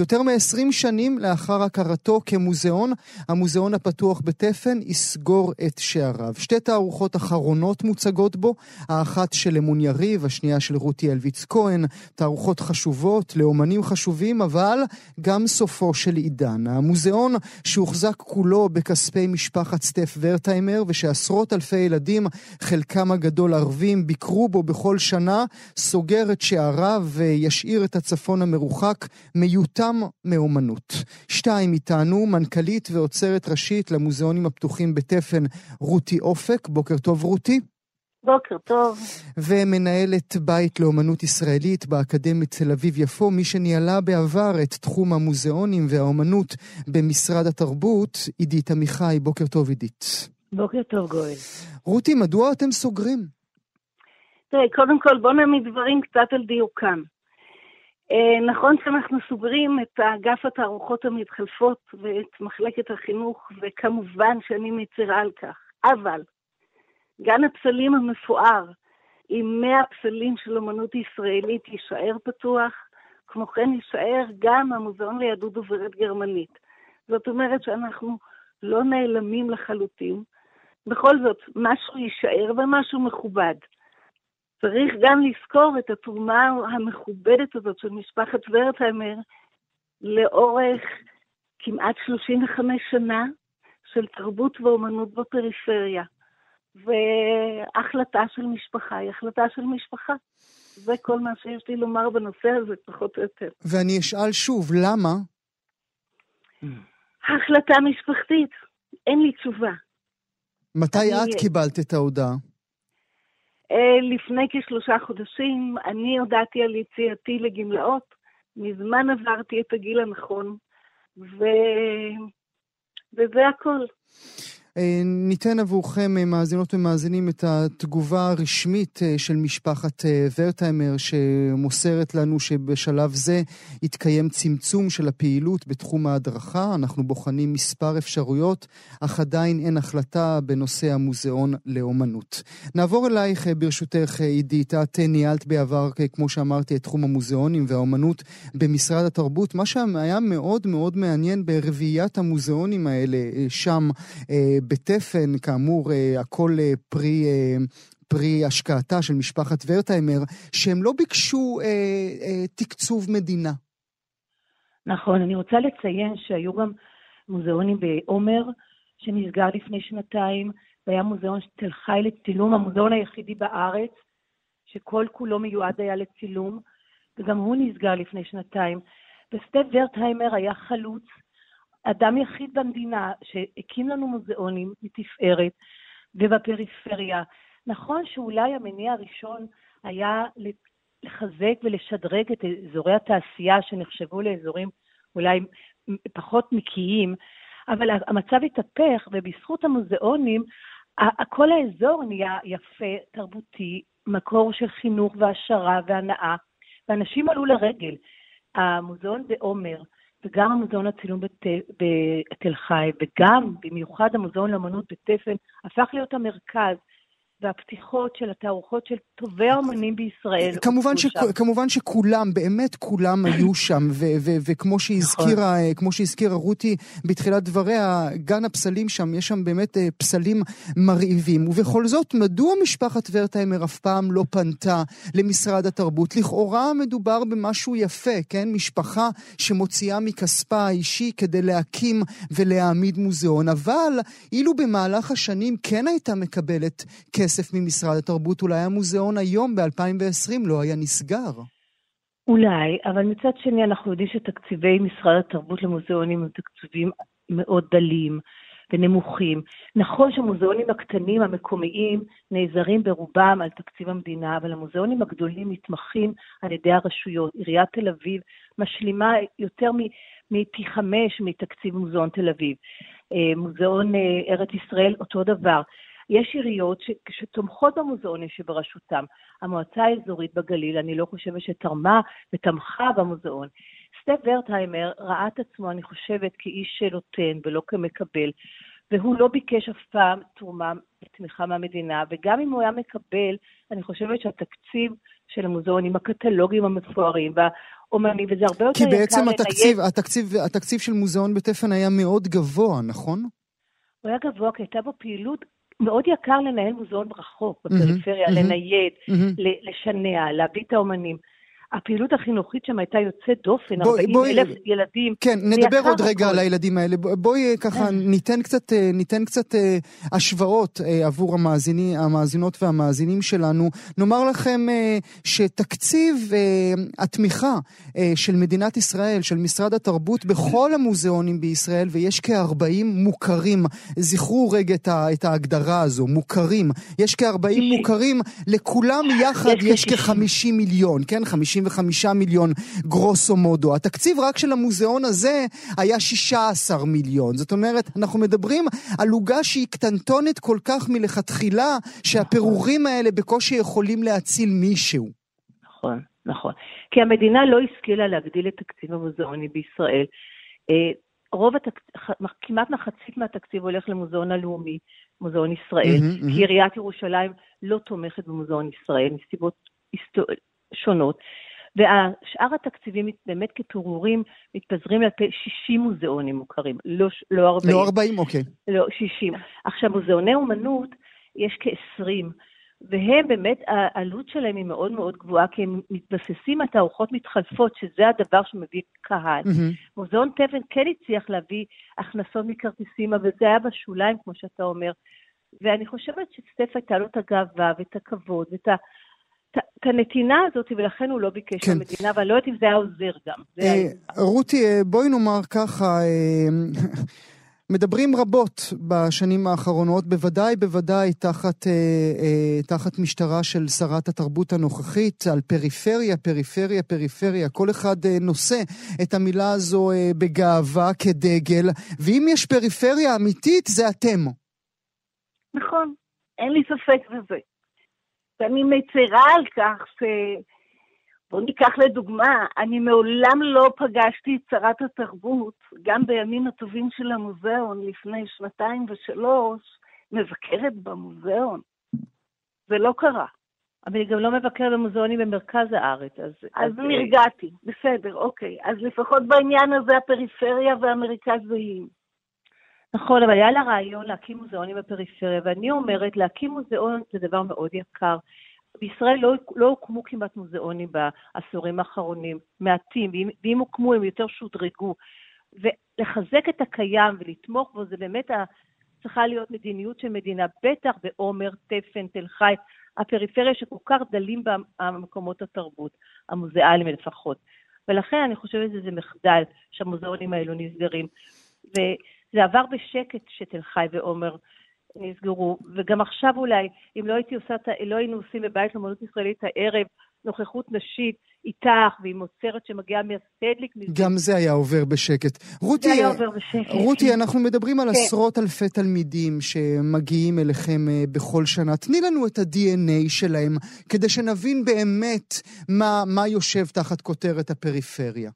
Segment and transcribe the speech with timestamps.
[0.00, 2.92] יותר מ-20 שנים לאחר הכרתו כמוזיאון,
[3.28, 6.34] המוזיאון הפתוח בתפן יסגור את שעריו.
[6.38, 8.54] שתי תערוכות אחרונות מוצגות בו,
[8.88, 14.78] האחת של אמון יריב, השנייה של רותי אלוויץ כהן, תערוכות חשובות לאומנים חשובים, אבל
[15.20, 16.66] גם סופו של עידן.
[16.66, 22.26] המוזיאון שהוחזק כולו בכספי משפחת סטף ורטהיימר, ושעשרות אלפי ילדים,
[22.60, 25.44] חלקם הגדול ערבים, ביקרו בו בכל שנה,
[25.76, 30.92] סוגר את שעריו וישאיר את הצפון המרוחק מיותר עולם מאומנות.
[31.28, 35.42] שתיים איתנו, מנכ"לית ואוצרת ראשית למוזיאונים הפתוחים בתפן,
[35.80, 36.68] רותי אופק.
[36.68, 37.60] בוקר טוב, רותי.
[38.24, 38.98] בוקר טוב.
[39.38, 46.54] ומנהלת בית לאומנות ישראלית באקדמית תל אביב-יפו, מי שניהלה בעבר את תחום המוזיאונים והאומנות
[46.88, 49.18] במשרד התרבות, עידית עמיחי.
[49.22, 50.28] בוקר טוב, עידית.
[50.52, 51.34] בוקר טוב, גואל.
[51.84, 53.18] רותי, מדוע אתם סוגרים?
[54.50, 57.02] תראה, קודם כל בוא נעמיד דברים קצת על דיוקם.
[58.12, 65.30] אה, נכון שאנחנו סוגרים את אגף התערוכות המתחלפות ואת מחלקת החינוך, וכמובן שאני מצרה על
[65.30, 65.58] כך.
[65.84, 66.22] אבל
[67.22, 68.64] גן הפסלים המפואר
[69.28, 72.72] עם 100 פסלים של אמנות ישראלית יישאר פתוח,
[73.26, 76.58] כמו כן יישאר גם המוזיאון ליהדות דוברת גרמנית.
[77.08, 78.18] זאת אומרת שאנחנו
[78.62, 80.22] לא נעלמים לחלוטין.
[80.86, 83.54] בכל זאת, משהו יישאר ומשהו מכובד.
[84.60, 89.14] צריך גם לזכור את התרומה המכובדת הזאת של משפחת ורטהיימר
[90.00, 90.82] לאורך
[91.58, 93.24] כמעט 35 שנה
[93.92, 96.02] של תרבות ואומנות בפריפריה.
[96.74, 100.12] והחלטה של משפחה היא החלטה של משפחה.
[100.74, 103.48] זה כל מה שיש לי לומר בנושא הזה, פחות או יותר.
[103.64, 105.08] ואני אשאל שוב, למה?
[107.22, 108.50] החלטה משפחתית,
[109.06, 109.72] אין לי תשובה.
[110.74, 110.98] מתי.
[110.98, 112.49] את קיבלת את ההודעה?
[113.70, 118.14] אה, לפני כשלושה חודשים אני הודעתי על יציאתי לגמלאות,
[118.56, 120.56] מזמן עברתי את הגיל הנכון,
[121.16, 121.44] ו...
[123.14, 123.84] וזה הכל.
[124.76, 130.04] אה, ניתן עבורכם, אה, מאזינות ומאזינים, את התגובה הרשמית אה, של משפחת
[130.38, 133.42] ורטהיימר, שמוסרת לנו שבשלב זה
[133.82, 136.74] יתקיים צמצום של הפעילות בתחום ההדרכה.
[136.74, 138.66] אנחנו בוחנים מספר אפשרויות,
[139.00, 142.42] אך עדיין אין החלטה בנושא המוזיאון לאומנות.
[142.74, 144.74] נעבור אלייך, ברשותך, עידית.
[144.74, 148.22] את ניהלת בעבר, כמו שאמרתי, את תחום המוזיאונים והאומנות
[148.54, 149.54] במשרד התרבות.
[149.54, 153.18] מה שהיה מאוד מאוד מעניין ברביעיית המוזיאונים האלה,
[153.48, 153.90] שם,
[154.70, 157.24] בתפן, כאמור, אה, הכל אה, פרי...
[157.24, 157.56] אה,
[158.12, 160.20] פרי השקעתה של משפחת ורטהיימר,
[160.52, 161.66] שהם לא ביקשו אה,
[162.24, 163.52] אה, תקצוב מדינה.
[164.86, 166.72] נכון, אני רוצה לציין שהיו גם
[167.28, 168.42] מוזיאונים בעומר,
[168.98, 170.50] שנסגר לפני שנתיים,
[170.86, 173.90] והיה מוזיאון תל חי לצילום, המוזיאון היחידי בארץ,
[174.66, 176.60] שכל כולו מיועד היה לצילום,
[177.18, 178.80] וגם הוא נסגר לפני שנתיים.
[179.32, 181.02] וסטף ורטהיימר היה חלוץ
[181.84, 185.52] אדם יחיד במדינה שהקים לנו מוזיאונים מתפארת
[186.14, 187.22] ובפריפריה.
[187.66, 189.46] נכון שאולי המניע הראשון
[189.84, 190.24] היה
[191.02, 194.68] לחזק ולשדרג את אזורי התעשייה שנחשבו לאזורים
[195.14, 195.40] אולי
[196.14, 197.14] פחות נקיים,
[197.68, 200.42] אבל המצב התהפך, ובזכות המוזיאונים,
[201.28, 206.36] כל האזור נהיה יפה, תרבותי, מקור של חינוך והעשרה והנאה,
[206.88, 207.94] ואנשים עלו לרגל.
[208.54, 209.82] המוזיאון בעומר,
[210.24, 211.46] וגם המוזיאון הצילום בת...
[212.30, 216.76] בתל חי, וגם, במיוחד המוזיאון לאמנות בתפן, הפך להיות המרכז
[217.42, 220.58] והפתיחות של התערוכות של טובי האומנים בישראל.
[220.62, 223.88] כמובן, ש, כמובן שכולם, באמת כולם היו שם,
[224.20, 225.74] וכמו שהזכירה, נכון.
[225.74, 230.42] כמו שהזכירה רותי בתחילת דבריה, גן הפסלים שם, יש שם באמת אה, פסלים
[230.76, 231.48] מרהיבים.
[231.48, 234.82] ובכל זאת, מדוע משפחת ורטהיימר אף פעם לא פנתה
[235.14, 236.16] למשרד התרבות?
[236.16, 238.52] לכאורה מדובר במשהו יפה, כן?
[238.52, 239.08] משפחה
[239.38, 243.92] שמוציאה מכספה האישי כדי להקים ולהעמיד מוזיאון, אבל
[244.32, 250.60] אילו במהלך השנים כן הייתה מקבלת כסף, כסף ממשרד התרבות, אולי המוזיאון היום, ב-2020, לא
[250.62, 251.34] היה נסגר.
[252.28, 256.90] אולי, אבל מצד שני אנחנו יודעים שתקציבי משרד התרבות למוזיאונים הם תקציבים
[257.30, 258.20] מאוד דלים,
[258.72, 259.42] ונמוכים.
[259.76, 266.12] נכון שהמוזיאונים הקטנים המקומיים נעזרים ברובם על תקציב המדינה, אבל המוזיאונים הגדולים נתמכים
[266.42, 267.34] על ידי הרשויות.
[267.34, 268.20] עיריית תל אביב
[268.58, 269.70] משלימה יותר
[270.30, 272.56] מפי חמש מתקציב מוזיאון תל אביב.
[273.12, 275.60] אה, מוזיאון אה, ארץ ישראל, אותו דבר.
[276.10, 276.78] יש עיריות
[277.10, 279.04] שתומכות במוזיאונים שבראשותם.
[279.42, 282.00] המועצה האזורית בגליל, אני לא חושבת שתרמה
[282.34, 283.48] ותמכה במוזיאון.
[284.02, 288.30] סטף ורטהיימר ראה את עצמו, אני חושבת, כאיש שנותן ולא כמקבל,
[288.90, 290.72] והוא לא ביקש אף פעם תרומה
[291.04, 293.36] ותמיכה מהמדינה, וגם אם הוא היה מקבל,
[293.70, 294.92] אני חושבת שהתקציב
[295.28, 299.00] של המוזיאונים, הקטלוגים המפוארים והאומנים, וזה הרבה יותר יקר לנייד...
[299.00, 303.28] כי בעצם התקציב, התקציב, התקציב של מוזיאון בתפן היה מאוד גבוה, נכון?
[304.00, 305.44] הוא היה גבוה כי הייתה בו פעילות
[305.80, 309.42] מאוד יקר לנהל מוזיאון רחוק בפריפריה, mm-hmm, לנייד, mm-hmm.
[309.62, 311.16] לשנע, להביא את האומנים.
[311.72, 315.14] הפעילות החינוכית שם הייתה יוצאת דופן, 40 בואי, אלף ילדים.
[315.20, 316.34] כן, נדבר עוד רגע הכל.
[316.34, 316.96] על הילדים האלה.
[316.96, 317.94] בואי ככה כן.
[317.94, 319.78] ניתן קצת, אה, ניתן קצת אה,
[320.12, 323.70] השוואות אה, עבור המאזיני, המאזינות והמאזינים שלנו.
[323.98, 324.66] נאמר לכם
[325.24, 326.32] שתקציב
[326.98, 327.54] התמיכה
[328.14, 333.64] של מדינת ישראל, של משרד התרבות, בכל המוזיאונים בישראל, ויש כ-40 מוכרים,
[333.96, 336.70] זכרו רגע את ההגדרה הזו, מוכרים.
[336.98, 341.24] יש כ-40 מוכרים, לכולם יחד יש כ-50 מיליון, כן?
[341.24, 342.50] 50 55 מיליון
[342.82, 343.74] גרוסו מודו.
[343.74, 345.46] התקציב רק של המוזיאון הזה
[345.78, 347.36] היה 16 מיליון.
[347.36, 348.64] זאת אומרת, אנחנו מדברים
[348.98, 355.08] על עוגה שהיא קטנטונת כל כך מלכתחילה, שהפירורים האלה בקושי יכולים להציל מישהו.
[355.64, 356.52] נכון, נכון.
[356.90, 360.04] כי המדינה לא השכילה להגדיל את תקציב המוזיאוני בישראל.
[360.70, 360.92] אה,
[361.32, 361.94] רוב התקציב,
[362.42, 364.78] כמעט מחצית מהתקציב הולך למוזיאון הלאומי,
[365.20, 366.38] מוזיאון ישראל, mm-hmm, כי mm-hmm.
[366.38, 367.32] עיריית ירושלים
[367.62, 369.54] לא תומכת במוזיאון ישראל מסיבות
[370.74, 371.18] שונות.
[371.76, 374.22] ושאר התקציבים באמת כפירורים
[374.54, 375.30] מתפזרים על פי
[375.64, 377.74] 60 מוזיאונים מוכרים, לא, לא 40.
[377.74, 378.40] לא 40, אוקיי.
[378.68, 379.34] לא, 60.
[379.64, 380.90] עכשיו, מוזיאוני אומנות,
[381.36, 382.26] יש כ-20,
[382.80, 388.08] והם באמת, העלות שלהם היא מאוד מאוד גבוהה, כי הם מתבססים על תערוכות מתחלפות, שזה
[388.08, 389.44] הדבר שמביא קהל.
[389.44, 389.90] Mm-hmm.
[389.96, 391.64] מוזיאון תבן כן הצליח להביא
[391.98, 394.92] הכנסות מכרטיסים, אבל זה היה בשוליים, כמו שאתה אומר.
[395.60, 398.74] ואני חושבת שסטף הייתה לו את הגאווה ואת הכבוד ואת ה...
[399.58, 401.72] את הנתינה הזאת, ולכן הוא לא ביקש כן.
[401.72, 403.42] מהמדינה, ואני לא יודעת אם זה היה עוזר גם.
[403.60, 403.86] אה,
[404.16, 406.48] רותי, אה, בואי נאמר ככה, אה,
[407.72, 411.66] מדברים רבות בשנים האחרונות, בוודאי בוודאי תחת,
[412.68, 417.48] תחת משטרה של שרת התרבות הנוכחית, על פריפריה, פריפריה, פריפריה.
[417.48, 418.60] כל אחד נושא
[419.02, 421.66] את המילה הזו בגאווה כדגל,
[422.04, 424.20] ואם יש פריפריה אמיתית, זה אתם.
[425.54, 425.94] נכון,
[426.38, 427.49] אין לי ספק בזה.
[428.40, 430.02] ואני מצרה על כך ש...
[431.30, 437.86] בואו ניקח לדוגמה, אני מעולם לא פגשתי את שרת התרבות, גם בימים הטובים של המוזיאון,
[437.86, 439.60] לפני שנתיים ושלוש,
[440.12, 441.60] מבקרת במוזיאון.
[442.68, 443.26] זה לא קרה.
[443.86, 446.32] אבל היא גם לא מבקרת במוזיאונים במרכז הארץ, אז...
[446.54, 448.58] אז, אז נרגעתי, בסדר, אוקיי.
[448.64, 451.99] אז לפחות בעניין הזה הפריפריה והמרכז זהים.
[452.94, 457.70] נכון, אבל היה לה רעיון להקים מוזיאונים בפריפריה, ואני אומרת, להקים מוזיאון זה דבר מאוד
[457.74, 458.16] יקר.
[458.80, 464.94] בישראל לא, לא הוקמו כמעט מוזיאונים בעשורים האחרונים, מעטים, ואם, ואם הוקמו הם יותר שודרגו.
[465.52, 468.44] ולחזק את הקיים ולתמוך בו זה באמת ה...
[469.02, 472.54] צריכה להיות מדיניות של מדינה, בטח בעומר, תפן, תל חי,
[472.96, 474.44] הפריפריה שכל כך דלים
[474.80, 475.92] במקומות התרבות,
[476.28, 477.38] המוזיאליים לפחות.
[477.88, 481.06] ולכן אני חושבת שזה מחדל שהמוזיאונים האלו נסגרים.
[481.64, 481.80] ו...
[482.32, 484.36] זה עבר בשקט שתל חי ועומר
[484.96, 487.54] נסגרו, וגם עכשיו אולי, אם לא הייתי עושה,
[487.86, 489.86] לא היינו עושים בבית לאמנות ישראלית הערב
[490.24, 493.72] נוכחות נשית איתך ועם עוצרת שמגיעה מהסטדליק.
[493.92, 495.38] גם זה היה עובר בשקט.
[495.62, 496.70] רותי, זה היה עובר בשקט.
[496.70, 497.92] רותי, אנחנו מדברים על כן.
[497.92, 501.76] עשרות אלפי תלמידים שמגיעים אליכם אה, בכל שנה.
[501.76, 503.52] תני לנו את ה-DNA שלהם,
[503.88, 505.34] כדי שנבין באמת
[505.68, 508.30] מה, מה יושב תחת כותרת הפריפריה.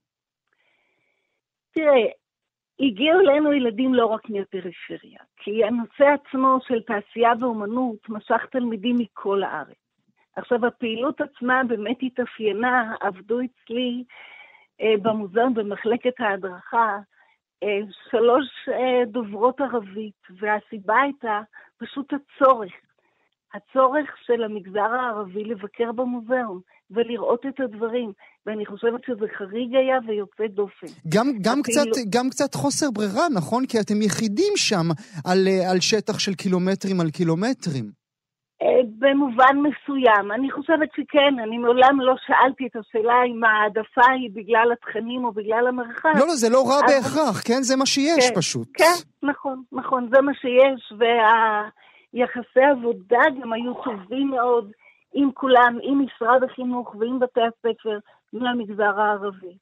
[1.75, 2.24] תראה,
[2.81, 9.43] הגיעו אלינו ילדים לא רק מהפריפריה, כי הנושא עצמו של תעשייה ואומנות משך תלמידים מכל
[9.43, 9.77] הארץ.
[10.37, 14.05] עכשיו, הפעילות עצמה באמת התאפיינה, עבדו אצלי
[14.81, 16.99] אה, במוזיאון, במחלקת ההדרכה,
[17.63, 17.79] אה,
[18.11, 21.41] שלוש אה, דוברות ערבית, והסיבה הייתה
[21.79, 22.73] פשוט הצורך.
[23.55, 28.13] הצורך של המגזר הערבי לבקר במוזיאון ולראות את הדברים,
[28.47, 30.87] ואני חושבת שזה חריג היה ויוצא דופן.
[31.09, 33.67] גם, גם, קצת, גם קצת חוסר ברירה, נכון?
[33.67, 34.87] כי אתם יחידים שם
[35.25, 38.05] על, על שטח של קילומטרים על קילומטרים.
[38.63, 40.33] אה, במובן מסוים.
[40.33, 45.33] אני חושבת שכן, אני מעולם לא שאלתי את השאלה אם העדפה היא בגלל התכנים או
[45.33, 46.09] בגלל המרחב.
[46.15, 47.63] לא, לא, זה לא רע בהכרח, כן?
[47.63, 48.69] זה מה שיש כן, פשוט.
[48.75, 54.73] כן, נכון, נכון, זה מה שיש, והיחסי עבודה גם היו טובים מאוד
[55.15, 57.99] עם כולם, עם משרד החינוך ועם בתי הספר
[58.33, 59.57] מהמגזר הערבי.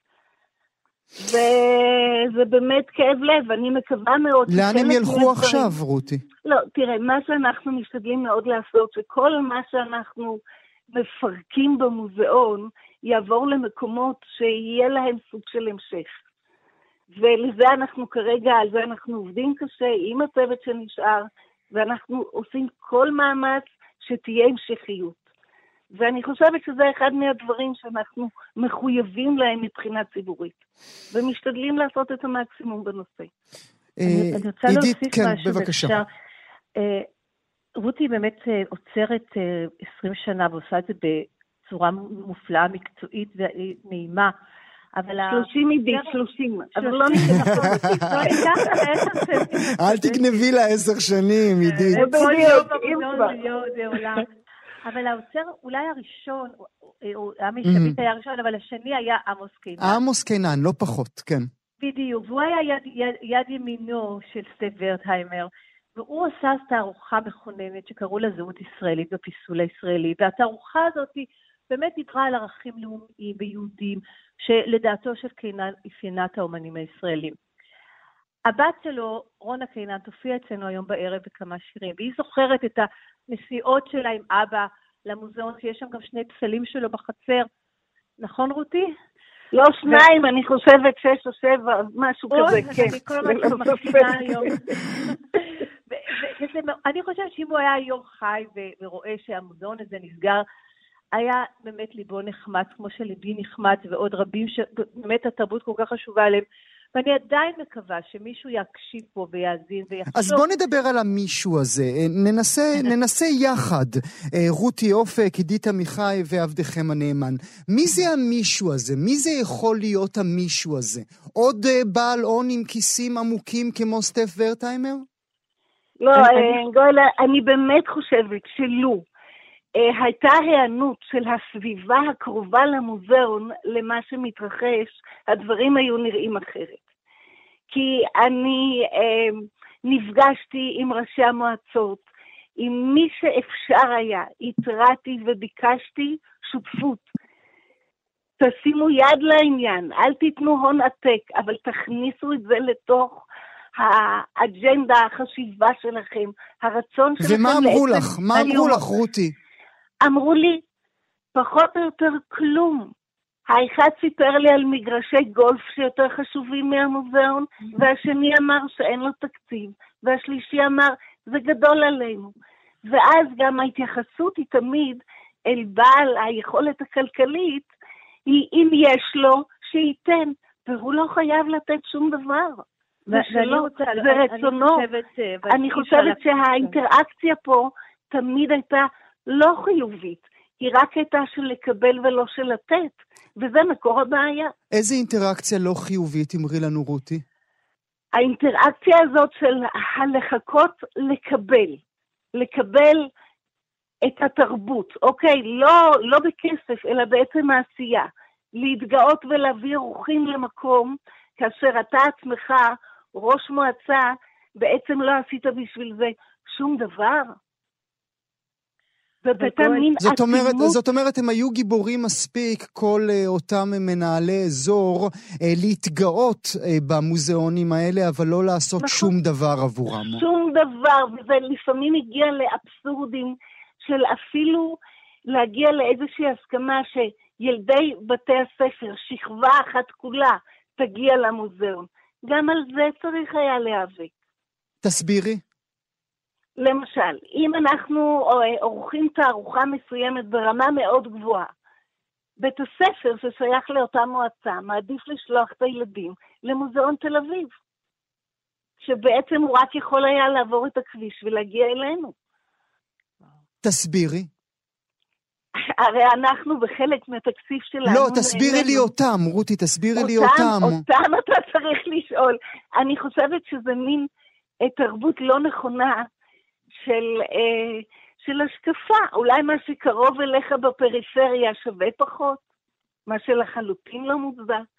[1.12, 4.49] וזה באמת כאב לב, אני מקווה מאוד...
[4.50, 6.18] לאן הם ילכו עכשיו, רותי?
[6.44, 10.38] לא, תראה, מה שאנחנו משתדלים מאוד לעשות, שכל מה שאנחנו
[10.88, 12.68] מפרקים במוזיאון,
[13.02, 16.11] יעבור למקומות שיהיה להם סוג של המשך.
[17.18, 21.23] ולזה אנחנו כרגע, על זה אנחנו עובדים קשה עם הצוות שנשאר,
[21.73, 23.64] ואנחנו עושים כל מאמץ
[24.00, 25.21] שתהיה המשכיות.
[25.92, 30.64] ואני חושבת שזה אחד מהדברים שאנחנו מחויבים להם מבחינה ציבורית,
[31.14, 33.25] ומשתדלים לעשות את המקסימום בנושא.
[34.00, 34.04] אה,
[34.37, 36.02] אני רוצה להוסיף משהו, בבקשה.
[36.76, 37.00] אה,
[37.76, 39.26] רותי באמת אה, עוצרת
[39.99, 41.90] 20 שנה ועושה את זה בצורה
[42.26, 44.30] מופלאה, מקצועית ונעימה.
[44.96, 45.18] אבל...
[45.30, 47.06] 30 עידית, 30, אבל לא
[49.80, 51.99] אל תגנבי לה עשר שנים, עידית.
[53.44, 54.16] יום זה עולם.
[54.84, 56.50] אבל האוצר אולי הראשון,
[57.40, 59.82] עמי שביט היה הראשון, אבל השני היה עמוס קינן.
[59.82, 61.42] עמוס קינן, לא פחות, כן.
[61.82, 65.46] בדיוק, והוא היה יד, יד, יד ימינו של סטף ורטהיימר,
[65.96, 71.08] והוא עשה תערוכה מכוננת שקראו לה זהות ישראלית בפיסול הישראלי, והתערוכה הזאת
[71.70, 73.98] באמת דיברה על ערכים לאומיים ויהודים,
[74.38, 77.34] שלדעתו של קינן אפיינה את האומנים הישראלים.
[78.44, 82.78] הבת שלו, רונה קינן, תופיע אצלנו היום בערב בכמה שירים, והיא זוכרת את
[83.28, 84.66] הנסיעות שלה עם אבא
[85.06, 87.42] למוזיאון, שיש שם גם שני פסלים שלו בחצר.
[88.18, 88.94] נכון, רותי?
[89.52, 92.82] לא שניים, אני חושבת שש או שבע, משהו כזה, כן.
[92.90, 93.14] אני כל
[93.44, 94.44] הזמן מפחידה היום.
[96.86, 98.44] אני חושבת שאם הוא היה היום חי
[98.80, 100.42] ורואה שהמוזיאון הזה נסגר,
[101.12, 106.44] היה באמת ליבו נחמץ, כמו שליבי נחמץ, ועוד רבים שבאמת התרבות כל כך חשובה להם.
[106.94, 110.16] ואני עדיין מקווה שמישהו יקשיב פה ויאזין ויחשוב.
[110.16, 111.82] אז בוא נדבר על המישהו הזה.
[111.82, 113.90] אה, ננסה, ננסה יחד,
[114.34, 117.34] אה, רותי אופק, עידית עמיחי ועבדכם הנאמן.
[117.68, 118.94] מי זה המישהו הזה?
[118.96, 121.00] מי זה יכול להיות המישהו הזה?
[121.34, 124.96] עוד אה, בעל הון עם כיסים עמוקים כמו סטף ורטהיימר?
[126.00, 126.12] לא,
[126.75, 129.12] גואל, אני באמת חושבת שלו
[129.74, 136.82] הייתה היענות של הסביבה הקרובה למוזיאון למה שמתרחש, הדברים היו נראים אחרת.
[137.68, 139.38] כי אני אה,
[139.84, 141.98] נפגשתי עם ראשי המועצות,
[142.56, 146.16] עם מי שאפשר היה, התרעתי וביקשתי
[146.50, 146.98] שותפות.
[148.42, 153.26] תשימו יד לעניין, אל תיתנו הון עתק, אבל תכניסו את זה לתוך
[153.76, 156.30] האג'נדה, החשיבה שלכם,
[156.62, 157.34] הרצון שלכם.
[157.34, 158.04] ומה אמרו לך?
[158.18, 159.41] מה אמרו לך, רותי?
[160.06, 160.61] אמרו לי,
[161.32, 162.90] פחות או יותר כלום.
[163.49, 167.44] האחד סיפר לי על מגרשי גולף שיותר חשובים מהמוזיאון,
[167.78, 169.71] והשני אמר שאין לו תקציב,
[170.02, 170.88] והשלישי אמר,
[171.26, 172.32] זה גדול עלינו.
[172.85, 175.02] ואז גם ההתייחסות היא תמיד
[175.47, 177.66] אל בעל היכולת הכלכלית,
[178.26, 180.30] היא אם יש לו, שייתן,
[180.68, 182.49] והוא לא חייב לתת שום דבר.
[183.09, 184.76] ושלא, זה רצונו.
[185.54, 187.71] אני חושבת שהאינטראקציה פה
[188.09, 188.87] תמיד הייתה
[189.26, 190.26] לא חיובית,
[190.60, 192.94] היא רק הייתה של לקבל ולא של לתת,
[193.36, 194.48] וזה מקור הבעיה.
[194.72, 197.20] איזה אינטראקציה לא חיובית אמרי לנו רותי?
[198.12, 199.54] האינטראקציה הזאת של
[199.96, 201.76] הלחכות לקבל,
[202.34, 203.08] לקבל
[204.06, 205.42] את התרבות, אוקיי?
[205.42, 208.06] לא, לא בכסף, אלא בעצם העשייה.
[208.52, 210.96] להתגאות ולהביא אורחים למקום,
[211.36, 212.52] כאשר אתה עצמך,
[213.14, 214.12] ראש מועצה,
[214.54, 216.10] בעצם לא עשית בשביל זה
[216.56, 217.22] שום דבר.
[220.00, 226.46] זאת אומרת, זאת אומרת, הם היו גיבורים מספיק, כל uh, אותם מנהלי אזור, uh, להתגאות
[226.46, 228.88] uh, במוזיאונים האלה, אבל לא לעשות נכון.
[228.88, 230.04] שום דבר עבורם.
[230.20, 233.34] שום דבר, וזה לפעמים הגיע לאבסורדים
[233.86, 234.76] של אפילו
[235.24, 240.36] להגיע לאיזושהי הסכמה שילדי בתי הספר, שכבה אחת כולה,
[240.76, 241.86] תגיע למוזיאון.
[242.26, 244.12] גם על זה צריך היה להיאבק.
[244.80, 245.51] תסבירי.
[246.56, 251.47] למשל, אם אנחנו אה, עורכים תערוכה מסוימת ברמה מאוד גבוהה,
[252.37, 257.49] בית הספר ששייך לאותה מועצה מעדיף לשלוח את הילדים למוזיאון תל אביב,
[258.78, 262.12] שבעצם הוא רק יכול היה לעבור את הכביש ולהגיע אלינו.
[263.61, 264.25] תסבירי.
[265.78, 267.94] הרי אנחנו בחלק מהתקציב שלנו...
[267.94, 270.62] לא, תסבירי לי אותם, רותי, תסבירי אותם, לי אותם.
[270.62, 272.37] אותם אתה צריך לשאול.
[272.76, 274.06] אני חושבת שזה מין
[274.76, 276.02] תרבות לא נכונה
[276.84, 277.80] של, אה,
[278.18, 279.16] של השקפה.
[279.16, 282.38] אולי מה שקרוב אליך בפריפריה שווה פחות,
[283.06, 284.72] מה שלחלוטין לא מוצדק.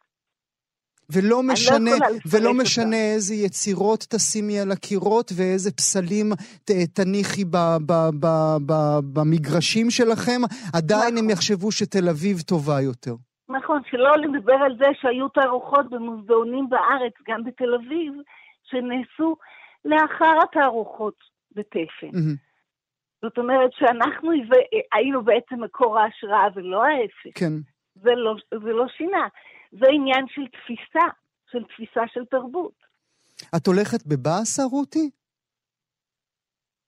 [1.13, 2.62] ולא לא משנה, לפרט ולא אותה.
[2.63, 6.33] משנה איזה יצירות תשימי על הקירות ואיזה פסלים
[6.65, 8.27] ת- תניחי ב, ב, ב,
[8.65, 8.74] ב,
[9.13, 10.41] במגרשים שלכם,
[10.74, 11.29] עדיין הם נכון.
[11.29, 13.15] יחשבו שתל אביב טובה יותר.
[13.50, 18.13] נכון, שלא לדבר על זה שהיו תערוכות במוזיאונים בארץ, גם בתל אביב,
[18.63, 19.36] שנעשו
[19.86, 22.07] לאחר התערוכות בתפן.
[22.13, 22.36] מהמם.
[23.22, 24.31] זאת אומרת שאנחנו
[24.93, 27.39] היינו בעצם מקור ההשראה ולא ההפך.
[27.39, 27.53] כן.
[27.95, 29.27] זה לא, זה לא שינה.
[29.72, 31.07] זה עניין של תפיסה,
[31.51, 32.83] של תפיסה של תרבות.
[33.55, 35.10] את הולכת בבאסה, רותי?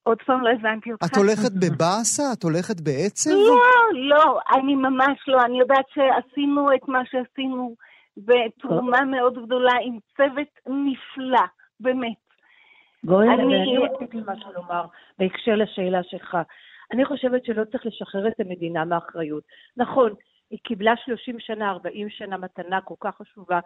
[0.02, 1.06] עוד פעם לא הבנתי אותך.
[1.06, 2.22] את הולכת בבאסה?
[2.32, 3.30] את הולכת בעצב?
[3.30, 3.60] לא,
[4.08, 5.42] לא, אני ממש לא.
[5.42, 7.74] אני יודעת שעשינו את מה שעשינו
[8.16, 11.46] בתרומה מאוד גדולה עם צוות נפלא,
[11.80, 12.25] באמת.
[13.06, 14.84] גואל, אני- רציתי משהו לומר
[15.18, 16.38] בהקשר לשאלה שלך.
[16.92, 19.44] אני חושבת שלא צריך לשחרר את המדינה מאחריות.
[19.76, 20.12] נכון,
[20.50, 23.60] היא קיבלה 30 שנה, 40 שנה מתנה כל כך חשובה.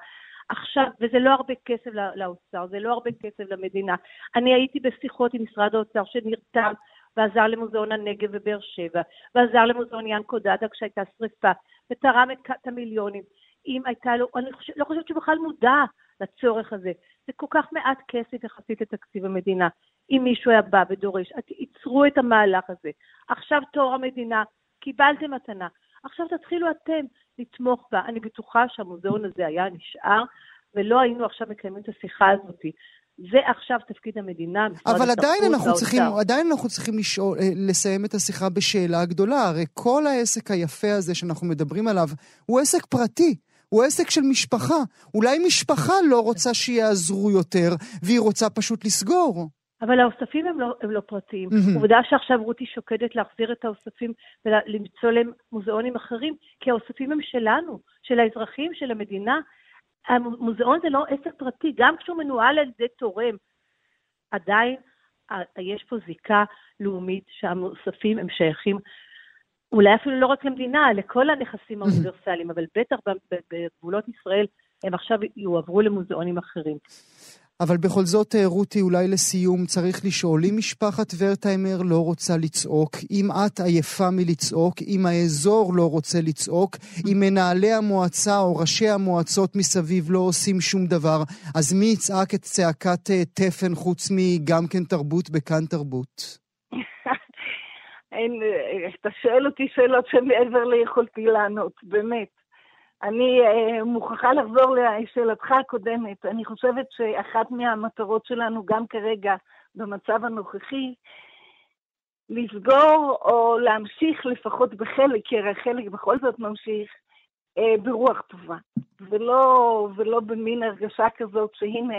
[0.49, 3.95] עכשיו, וזה לא הרבה כסף לא- לאוצר, זה לא הרבה כסף למדינה.
[4.37, 6.73] אני הייתי בשיחות עם משרד האוצר שנרתם
[7.17, 9.03] ועזר למוזיאון הנגב בבאר שבע,
[9.35, 11.51] ועזר למוזיאון ינקו דדה כשהייתה שריפה,
[11.91, 13.23] ותרם את המיליונים.
[13.67, 15.85] אם הייתה לו, אני חושב, לא חושבת שהוא בכלל מודע
[16.21, 16.93] לצורך הזה.
[17.27, 19.69] זה כל כך מעט כסף יחסית לתקציב המדינה.
[20.11, 22.91] אם מישהו היה בא ודורש, ייצרו את המהלך הזה.
[23.29, 24.43] עכשיו תור המדינה,
[24.81, 25.69] קיבלתם מתנה.
[26.05, 27.05] עכשיו תתחילו אתם
[27.39, 28.01] לתמוך בה.
[28.09, 30.23] אני בטוחה שהמוזיאון הזה היה נשאר,
[30.75, 32.61] ולא היינו עכשיו מקיימים את השיחה הזאת.
[33.33, 35.75] זה עכשיו תפקיד המדינה, משרד אבל עדיין אנחנו.
[35.75, 39.49] צריכים, עדיין אנחנו צריכים לשאול, אה, לסיים את השיחה בשאלה גדולה.
[39.49, 42.09] הרי כל העסק היפה הזה שאנחנו מדברים עליו
[42.47, 43.37] הוא עסק פרטי.
[43.71, 44.81] הוא עסק של משפחה.
[45.15, 47.71] אולי משפחה לא רוצה שיעזרו יותר,
[48.03, 49.49] והיא רוצה פשוט לסגור.
[49.83, 51.49] אבל האוספים הם לא, הם לא פרטיים.
[51.53, 51.75] מהמם.
[51.75, 54.13] עובדה שעכשיו רותי שוקדת להחזיר את האוספים
[54.45, 59.41] ולמצוא להם מוזיאונים אחרים, כי האוספים הם שלנו, של האזרחים, של המדינה.
[60.09, 63.37] המוזיאון זה לא עסק פרטי, גם כשהוא מנוהל על ידי תורם.
[64.31, 64.77] עדיין
[65.59, 66.45] יש פה זיקה
[66.81, 68.79] לאומית שהמאוספים הם שייכים,
[69.73, 72.97] אולי אפילו לא רק למדינה, לכל הנכסים האוניברסליים, אבל בטח
[73.53, 74.47] בגבולות ישראל
[74.85, 76.77] הם עכשיו יועברו למוזיאונים אחרים.
[77.61, 82.97] אבל בכל זאת, אה, רותי, אולי לסיום צריך לשאול, אם משפחת ורטהיימר לא רוצה לצעוק,
[83.11, 89.57] אם את עייפה מלצעוק, אם האזור לא רוצה לצעוק, אם מנהלי המועצה או ראשי המועצות
[89.57, 91.23] מסביב לא עושים שום דבר,
[91.55, 96.39] אז מי יצעק את צעקת אה, תפן חוץ מגם כן תרבות בכאן תרבות?
[98.13, 102.29] אין, אה, אתה שואל אותי שאלות שמעבר ליכולתי לענות, באמת.
[103.03, 106.27] אני אה, מוכרחה לחזור לשאלתך הקודמת.
[106.27, 109.35] אני חושבת שאחת מהמטרות שלנו, גם כרגע,
[109.75, 110.95] במצב הנוכחי,
[112.29, 116.91] לסגור או להמשיך לפחות בחלק, כי הרי חלק בכל זאת ממשיך,
[117.59, 118.57] אה, ברוח טובה.
[119.01, 121.99] ולא, ולא במין הרגשה כזאת שהנה,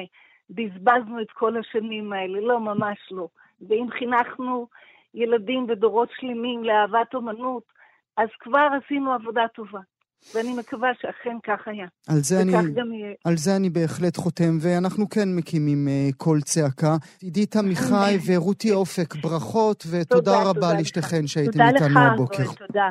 [0.49, 2.39] בזבזנו את כל השנים האלה.
[2.39, 3.27] לא, ממש לא.
[3.67, 4.67] ואם חינכנו
[5.13, 7.63] ילדים ודורות שלמים לאהבת אומנות,
[8.17, 9.79] אז כבר עשינו עבודה טובה.
[10.35, 11.87] ואני מקווה שאכן כך היה.
[12.09, 12.53] על זה, אני.
[13.25, 16.95] על זה אני בהחלט חותם, ואנחנו כן מקימים קול צעקה.
[17.21, 20.79] עידית עמיחי ורותי אופק, ברכות, ותודה תודה, רבה תודה לך.
[20.79, 22.43] לשתיכן שהייתם תודה לך, איתנו הבוקר.
[22.43, 22.89] גואל, תודה.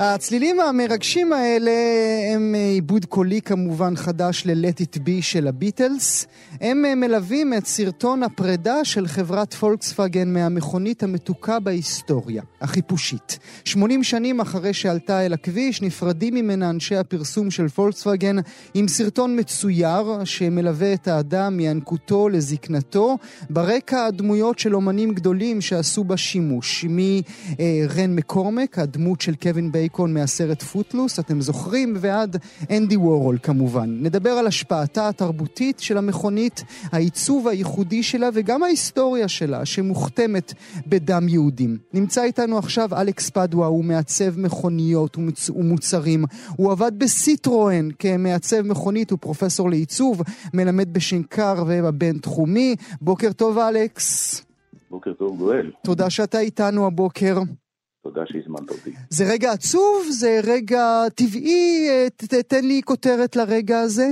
[0.00, 1.70] הצלילים המרגשים האלה
[2.34, 6.26] הם אה, עיבוד קולי כמובן חדש ל-Let It Be של הביטלס.
[6.60, 13.38] הם אה, מלווים את סרטון הפרידה של חברת פולקסווגן מהמכונית המתוקה בהיסטוריה, החיפושית.
[13.64, 18.36] 80 שנים אחרי שעלתה אל הכביש, נפרדים ממנה אנשי הפרסום של פולקסווגן
[18.74, 23.18] עם סרטון מצויר שמלווה את האדם מינקותו לזקנתו.
[23.50, 30.62] ברקע הדמויות של אומנים גדולים שעשו בה שימוש, מרן מקורמק, הדמות של קווין בייקון מהסרט
[30.62, 32.36] פוטלוס, אתם זוכרים, ועד
[32.70, 33.98] אנדי וורול כמובן.
[34.02, 40.54] נדבר על השפעתה התרבותית של המכונית, העיצוב הייחודי שלה וגם ההיסטוריה שלה, שמוכתמת
[40.86, 41.78] בדם יהודים.
[41.94, 45.50] נמצא איתנו עכשיו אלכס פדווה, הוא מעצב מכוניות ומצ...
[45.50, 46.24] ומוצרים.
[46.56, 50.22] הוא עבד בסיטרואן כמעצב מכונית, הוא פרופסור לעיצוב,
[50.54, 52.76] מלמד בשנקר ובבין-תחומי.
[53.00, 54.42] בוקר טוב אלכס.
[54.90, 57.38] בוקר טוב גואל, תודה שאתה איתנו הבוקר.
[58.08, 58.90] תודה שהזמנת אותי.
[59.10, 60.06] זה רגע עצוב?
[60.10, 61.88] זה רגע טבעי?
[61.88, 64.06] אה, ת- ת- תן לי כותרת לרגע הזה.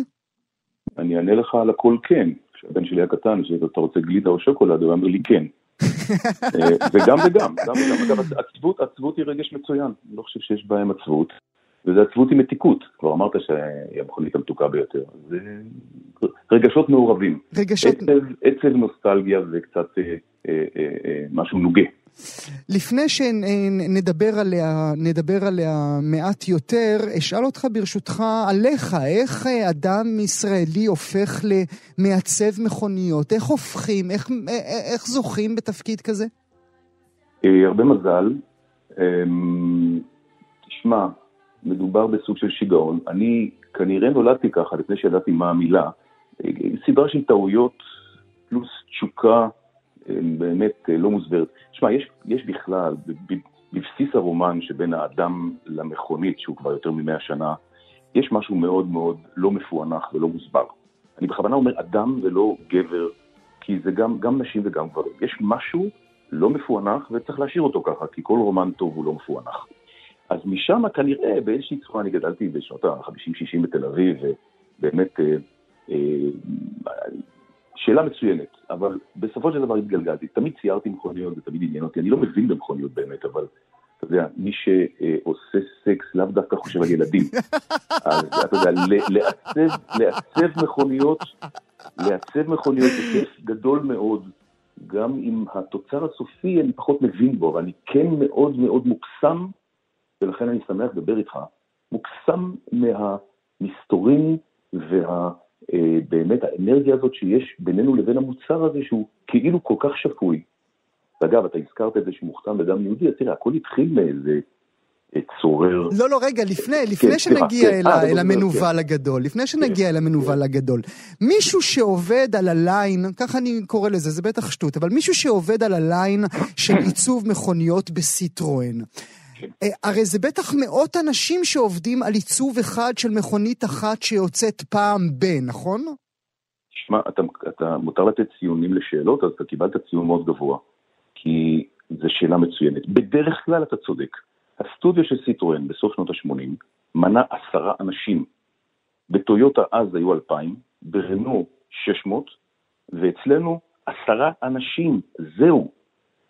[0.98, 2.28] אני אענה לך על הכל כן.
[2.54, 5.44] כשהבן שלי הקטן, שאתה רוצה גלידה או שוקולד, הוא אמר לי כן.
[6.42, 8.18] אה, וגם וגם, גם וגם.
[8.18, 11.32] אגב, עצבות, עצבות היא רגש מצוין, אני לא חושב שיש בהם עצבות.
[11.85, 15.02] וזה עצבות עם מתיקות, כבר אמרת שהיא המכונית המתוקה ביותר.
[15.28, 15.37] זה
[16.52, 17.38] רגשות מעורבים.
[17.59, 17.94] רגשות...
[17.94, 20.02] עצב, עצב נוסטלגיה וקצת אה,
[20.48, 21.82] אה, אה, משהו נוגה.
[22.68, 31.44] לפני שנדבר עליה, נדבר עליה מעט יותר, אשאל אותך ברשותך עליך, איך אדם ישראלי הופך
[31.44, 33.33] למעצב מכוניות?
[33.33, 34.11] איך הופכים?
[34.11, 34.29] איך,
[34.92, 36.24] איך זוכים בתפקיד כזה?
[37.44, 38.33] אה, הרבה מזל.
[38.98, 40.00] אמ,
[40.68, 41.07] תשמע,
[41.64, 42.98] מדובר בסוג של שיגעון.
[43.09, 45.90] אני כנראה נולדתי ככה לפני שידעתי מה המילה.
[46.44, 46.50] אה,
[46.87, 47.83] סדרה של טעויות
[48.48, 49.48] פלוס תשוקה
[50.38, 51.49] באמת אה, לא מוסברת.
[51.73, 52.95] תשמע, יש, יש בכלל,
[53.73, 57.55] בבסיס הרומן שבין האדם למכונית, שהוא כבר יותר ממאה שנה,
[58.14, 60.64] יש משהו מאוד מאוד לא מפוענח ולא מוסבר.
[61.19, 63.09] אני בכוונה אומר אדם ולא גבר,
[63.61, 65.12] כי זה גם, גם נשים וגם גברים.
[65.21, 65.88] יש משהו
[66.33, 69.66] לא מפוענח וצריך להשאיר אותו ככה, כי כל רומן טוב הוא לא מפוענח.
[70.29, 74.16] אז משם כנראה באיזושהי צורה, אני גדלתי בשנות ה-50-60 בתל אביב,
[74.81, 75.37] ובאמת אה,
[75.90, 75.97] אה,
[77.76, 80.26] שאלה מצוינת, אבל בסופו של דבר התגלגלתי.
[80.26, 82.00] תמיד ציירתי מכוניות, זה תמיד עניין אותי.
[82.00, 83.46] אני לא מבין במכוניות באמת, אבל
[83.96, 87.22] אתה יודע, מי שעושה סקס לאו דווקא חושב על ילדים.
[88.04, 88.70] אז אתה יודע,
[89.08, 91.18] לעצב, לעצב מכוניות,
[91.98, 94.28] לעצב מכוניות זה כיף גדול מאוד.
[94.86, 99.46] גם אם התוצר הסופי אני פחות מבין בו, אבל אני כן מאוד מאוד מוקסם,
[100.22, 101.38] ולכן אני שמח לדבר איתך,
[101.92, 104.36] מוקסם מהמסתורים
[104.72, 105.30] וה...
[105.75, 110.42] אה, באמת האנרגיה הזאת שיש בינינו לבין המוצר הזה שהוא כאילו כל כך שפוי.
[111.21, 114.40] ואגב, אתה הזכרת את זה שהוא מוכתם בדם יהודי, אז תראה, הכל התחיל מאיזה
[115.16, 115.88] אה, צורר.
[115.99, 117.87] לא, לא, רגע, לפני, לפני כן, שנגיע כן.
[117.87, 118.79] אל, המנוול כן.
[118.79, 119.90] הגדול, לפני שנגיע כן.
[119.90, 120.42] אל המנוול כן.
[120.42, 120.81] הגדול,
[121.21, 125.73] מישהו שעובד על הליין, ככה אני קורא לזה, זה בטח שטות, אבל מישהו שעובד על
[125.73, 126.25] הליין
[126.57, 128.79] של עיצוב מכוניות בסיטרואן.
[129.38, 129.49] כן.
[129.62, 135.01] אה, הרי זה בטח מאות אנשים שעובדים על עיצוב אחד של מכונית אחת שיוצאת פעם
[135.18, 135.81] ב, נכון?
[136.72, 140.59] תשמע, אתה, אתה מותר לתת ציונים לשאלות, אז אתה קיבלת ציון מאוד גבוה.
[141.14, 142.88] כי זו שאלה מצוינת.
[142.88, 144.16] בדרך כלל אתה צודק.
[144.61, 148.25] הסטודיו של סיטרואן בסוף שנות ה-80 מנה עשרה אנשים.
[149.11, 152.27] בטויוטה אז היו אלפיים, ברנו 600,
[152.92, 155.01] ואצלנו עשרה אנשים,
[155.38, 155.70] זהו.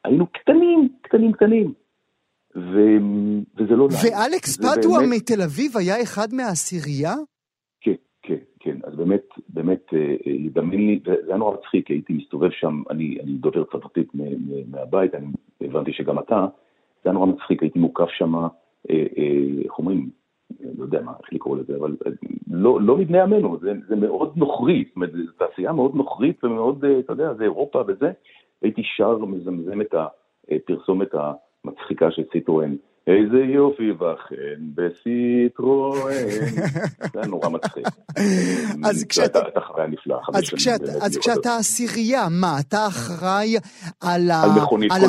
[0.05, 1.75] היינו קטנים, קטנים, קטנים.
[2.57, 2.79] ו...
[3.57, 3.85] וזה לא...
[3.85, 5.13] ואלכס פדווה באמת...
[5.17, 7.15] מתל אביב היה אחד מהעשירייה?
[7.81, 8.77] כן, כן, כן.
[8.85, 9.87] אז באמת, באמת,
[10.27, 14.09] ידמיין אה, לי, זה היה נורא מצחיק, הייתי מסתובב שם, אני, אני דובר צרפתית
[14.71, 15.27] מהבית, אני
[15.61, 16.47] הבנתי שגם אתה,
[17.05, 18.49] זה היה נורא מצחיק, הייתי מוקף שם, אה,
[18.91, 19.05] אה,
[19.65, 20.11] איך אומרים,
[20.79, 21.97] לא יודע מה, איך לקרוא לזה, אבל
[22.51, 26.85] לא, לא מבני עמנו, זה, זה מאוד נוכרי, זאת אומרת, זו תעשייה מאוד נוכרית ומאוד,
[26.85, 28.13] אתה יודע, זה אירופה וזה,
[28.63, 29.95] הייתי שר, מזמזם את
[30.51, 31.33] הפרסומת ה...
[31.67, 32.75] מצחיקה של סיטרואן.
[33.07, 36.13] איזה יופי וכן בסיטרואן.
[37.13, 37.87] זה היה נורא מצחיק.
[38.85, 39.45] אז כשאתה...
[39.45, 40.19] הייתה חוויה נפלאה,
[41.03, 43.57] אז כשאתה עשירייה, מה, אתה אחראי
[44.01, 44.31] על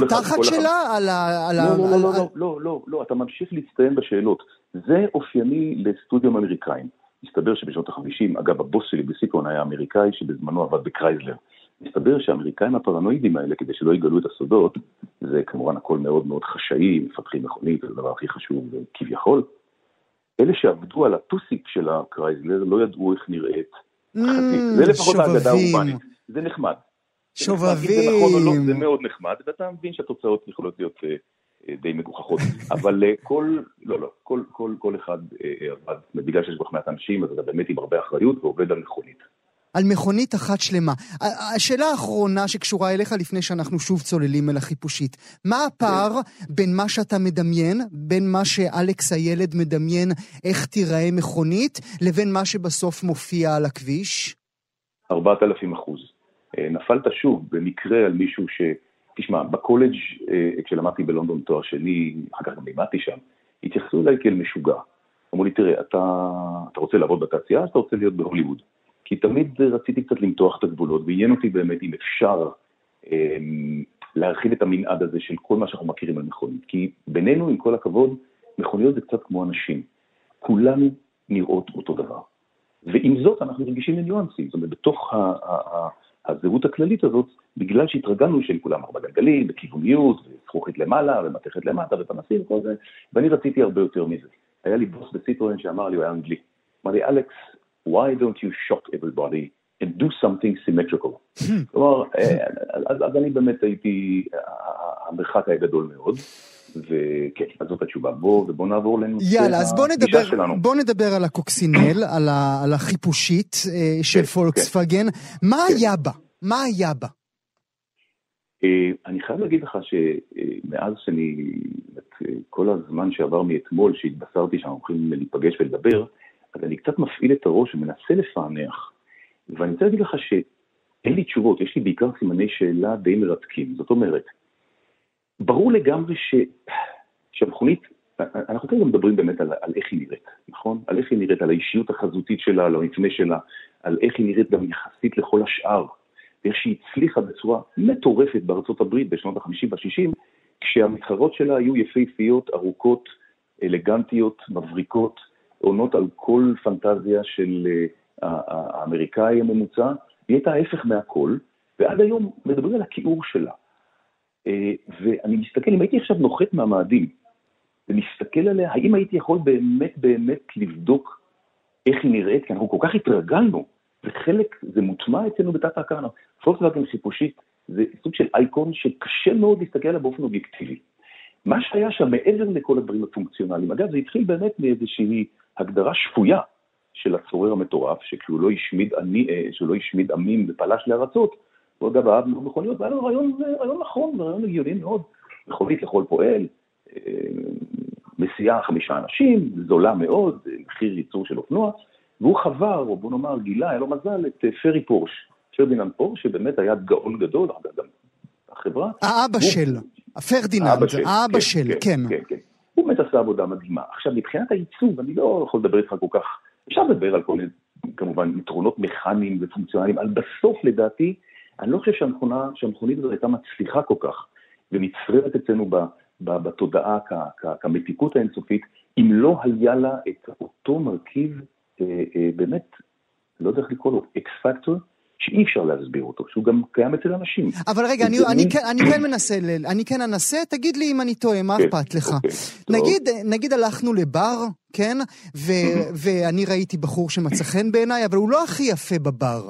[0.03, 0.99] התחת שלה?
[0.99, 4.43] לא, לא, לא, לא, לא, לא, אתה ממשיך להצטיין בשאלות.
[4.73, 6.87] זה אופייני לסטודיו אמריקאים.
[7.23, 11.35] מסתבר שבשנות ה-50, אגב, הבוס שלי בסיטרואן היה אמריקאי שבזמנו עבד בקרייזלר.
[11.81, 14.77] מסתבר שהאמריקאים הפרנואידים האלה, כדי שלא יגלו את הסודות,
[15.21, 19.43] זה כמובן הכל מאוד מאוד חשאי, מפתחים מכונית, זה הדבר הכי חשוב כביכול.
[20.39, 23.71] אלה שעבדו על הטוסיק של הקרייזלר לא ידעו איך נראית
[24.17, 24.61] mm, חזית.
[24.75, 25.95] זה לפחות האגדה האורבנית.
[26.27, 26.75] זה נחמד.
[27.35, 28.01] שובבים.
[28.01, 31.15] זה נכון או לא, זה מאוד נחמד, ואתה מבין שהתוצאות יכולות להיות אה,
[31.69, 32.39] אה, די מגוחכות.
[32.75, 35.17] אבל אה, כל, לא, לא, כל, כל, כל אחד
[35.71, 38.79] עבד, בגלל שיש כל כך מעט אנשים, אז אתה באמת עם הרבה אחריות ועובד על
[38.79, 39.36] מכונית.
[39.77, 40.93] על מכונית אחת שלמה.
[41.55, 46.11] השאלה האחרונה שקשורה אליך לפני שאנחנו שוב צוללים אל החיפושית, מה הפער
[46.49, 50.09] בין מה שאתה מדמיין, בין מה שאלכס הילד מדמיין
[50.47, 54.35] איך תיראה מכונית, לבין מה שבסוף מופיע על הכביש?
[55.11, 55.99] 4,000 אחוז.
[56.57, 58.61] אה, נפלת שוב במקרה על מישהו ש...
[59.17, 59.95] תשמע, בקולג'
[60.31, 63.17] אה, כשלמדתי בלונדון תואר שני, אחר כך גם לימדתי שם,
[63.63, 64.75] התייחסו אליי כאל משוגע.
[65.33, 66.03] אמרו לי, תראה, אתה,
[66.71, 68.61] אתה רוצה לעבוד בתעשייה, אתה רוצה להיות בהוליווד.
[69.07, 72.49] כי תמיד רציתי קצת למתוח את הגבולות, ועניין אותי באמת אם אפשר
[73.11, 73.37] אה,
[74.15, 76.65] להרחיב את המנעד הזה של כל מה שאנחנו מכירים על מכונית.
[76.67, 78.15] כי בינינו, עם כל הכבוד,
[78.57, 79.81] מכוניות זה קצת כמו אנשים.
[80.39, 80.89] כולן
[81.29, 82.19] נראות אותו דבר.
[82.83, 84.45] ועם זאת אנחנו רגישים לניואנסים.
[84.45, 85.13] זאת אומרת, בתוך
[86.25, 92.41] הזהות הכללית הזאת, בגלל שהתרגלנו שהם כולם ארבע גלגלים, בכיווניות, וזכוכית למעלה, ומתכת למטה, ופנסים
[92.41, 92.75] וכל זה,
[93.13, 94.27] ואני רציתי הרבה יותר מזה.
[94.63, 96.35] היה לי בוס בסיטרואן שאמר לי, הוא היה אנגלי.
[96.85, 97.56] אמר לי, אלכס,
[97.93, 99.43] why don't you shock everybody
[99.81, 101.11] and do something symmetrical?
[101.71, 102.45] כלומר, אה,
[102.89, 104.27] אז, אני באמת הייתי,
[105.09, 106.15] המרחק היה גדול מאוד.
[106.75, 108.11] וכן, אז זאת התשובה.
[108.11, 110.61] בוא, ובוא נעבור לנושא יאללה, אז בוא הפגישה נדבר, שלנו.
[110.61, 115.05] בוא נדבר על הקוקסינל, על, ה, על החיפושית אה, של כן, פולקסווגן.
[115.41, 115.73] מה כן.
[115.75, 116.11] היה בה?
[116.41, 117.07] מה היה בה?
[118.63, 121.35] אה, אני חייב להגיד לך שמאז שאני,
[121.97, 126.05] את אה, כל הזמן שעבר מאתמול, שהתבשרתי שאנחנו הולכים להיפגש ולדבר,
[126.57, 128.91] אז אני קצת מפעיל את הראש ומנסה לפענח.
[129.49, 133.75] ואני רוצה להגיד לך שאין לי תשובות, יש לי בעיקר סימני שאלה די מרתקים.
[133.75, 134.23] זאת אומרת,
[135.39, 136.35] ברור לגמרי ש...
[137.31, 137.81] שהמכונית,
[138.19, 140.81] אנחנו כרגע מדברים באמת על, על איך היא נראית, נכון?
[140.87, 143.39] על איך היא נראית, על האישיות החזותית שלה, על המפנה שלה,
[143.83, 145.85] על איך היא נראית גם יחסית לכל השאר.
[146.43, 150.11] ואיך שהיא הצליחה בצורה מטורפת בארצות הברית בשנות ה-50 וה-60,
[150.61, 153.09] כשהמתחרות שלה היו יפהפיות, ארוכות,
[153.63, 155.19] אלגנטיות, מבריקות,
[155.57, 157.67] עונות על כל פנטזיה של
[158.23, 159.91] אה, האמריקאי הממוצע,
[160.27, 161.37] היא הייתה ההפך מהכל,
[161.79, 163.51] ועד היום מדברים על הכיעור שלה.
[164.47, 167.09] אה, ואני מסתכל, אם הייתי עכשיו נוחת מהמאדים
[167.89, 171.21] ומסתכל עליה, האם הייתי יכול באמת באמת לבדוק
[171.85, 172.45] איך היא נראית?
[172.45, 173.65] כי אנחנו כל כך התרגלנו,
[174.03, 176.09] וחלק, זה מוטמע אצלנו בתת ההכרה.
[176.43, 180.79] פולקסווגן חיפושית זה סוג של אייקון שקשה מאוד להסתכל עליו באופן אובייקטיבי.
[181.45, 185.25] מה שהיה שם מעבר לכל הדברים הפונקציונליים, אגב, זה התחיל באמת מאיזושהי
[185.57, 186.39] הגדרה שפויה
[186.93, 191.35] של הצורר המטורף, שכשהוא לא השמיד, עני, אה, שהוא לא השמיד עמים ופלש לארצות,
[191.77, 195.01] הוא אגב אהב מאוד מכוניות, והיה לו רעיון, רעיון נכון, רעיון הגיוני מאוד,
[195.47, 196.47] מכונית לכל פועל,
[196.95, 197.01] אה,
[198.19, 201.71] מסיעה חמישה אנשים, זולה מאוד, אה, מחיר ייצור של אופנוע,
[202.21, 205.11] והוא חבר, או בוא נאמר גילה, היה לו מזל, את אה, פרי פורשה,
[205.57, 207.85] פרדיננד פורשה, שבאמת היה גאון גדול, גם
[208.51, 208.91] החברה.
[209.01, 209.75] האבא הוא- של,
[210.29, 210.67] פרדיננד,
[211.05, 212.17] האבא של, כן, של, כן, כן.
[212.17, 212.35] כן, כן.
[212.77, 213.81] הוא באמת עשה עבודה מדהימה.
[213.93, 216.25] עכשיו, מבחינת העיצוב, אני לא יכול לדבר איתך כל כך,
[216.67, 217.49] אפשר לדבר על כל מיני,
[217.97, 221.15] כמובן, יתרונות מכניים ופונקציונליים, אבל בסוף, לדעתי,
[221.59, 224.25] אני לא חושב שהמכונה, שהמכונית הזאת הייתה מצליחה כל כך,
[224.71, 225.75] ונצרבת אצלנו ב,
[226.21, 228.61] ב, בתודעה כ, כ, כמתיקות האינסופית,
[228.97, 231.41] אם לא היה לה את אותו מרכיב,
[231.81, 232.75] אה, אה, באמת,
[233.39, 234.75] לא יודע איך לקרוא לו, אקס פקטור,
[235.19, 237.49] שאי אפשר להסביר אותו, שהוא גם קיים אצל אנשים.
[237.67, 241.01] אבל רגע, אני, אני, מין- כן, אני כן מנסה, אני כן אנסה, תגיד לי אם
[241.01, 242.09] אני טועה, מה כן, אכפת לך?
[242.13, 242.29] אוקיי.
[242.69, 244.37] נגיד, נגיד הלכנו לבר,
[244.73, 244.97] כן?
[245.37, 245.51] ו,
[246.03, 249.49] ואני ראיתי בחור שמצא חן בעיניי, אבל הוא לא הכי יפה בבר.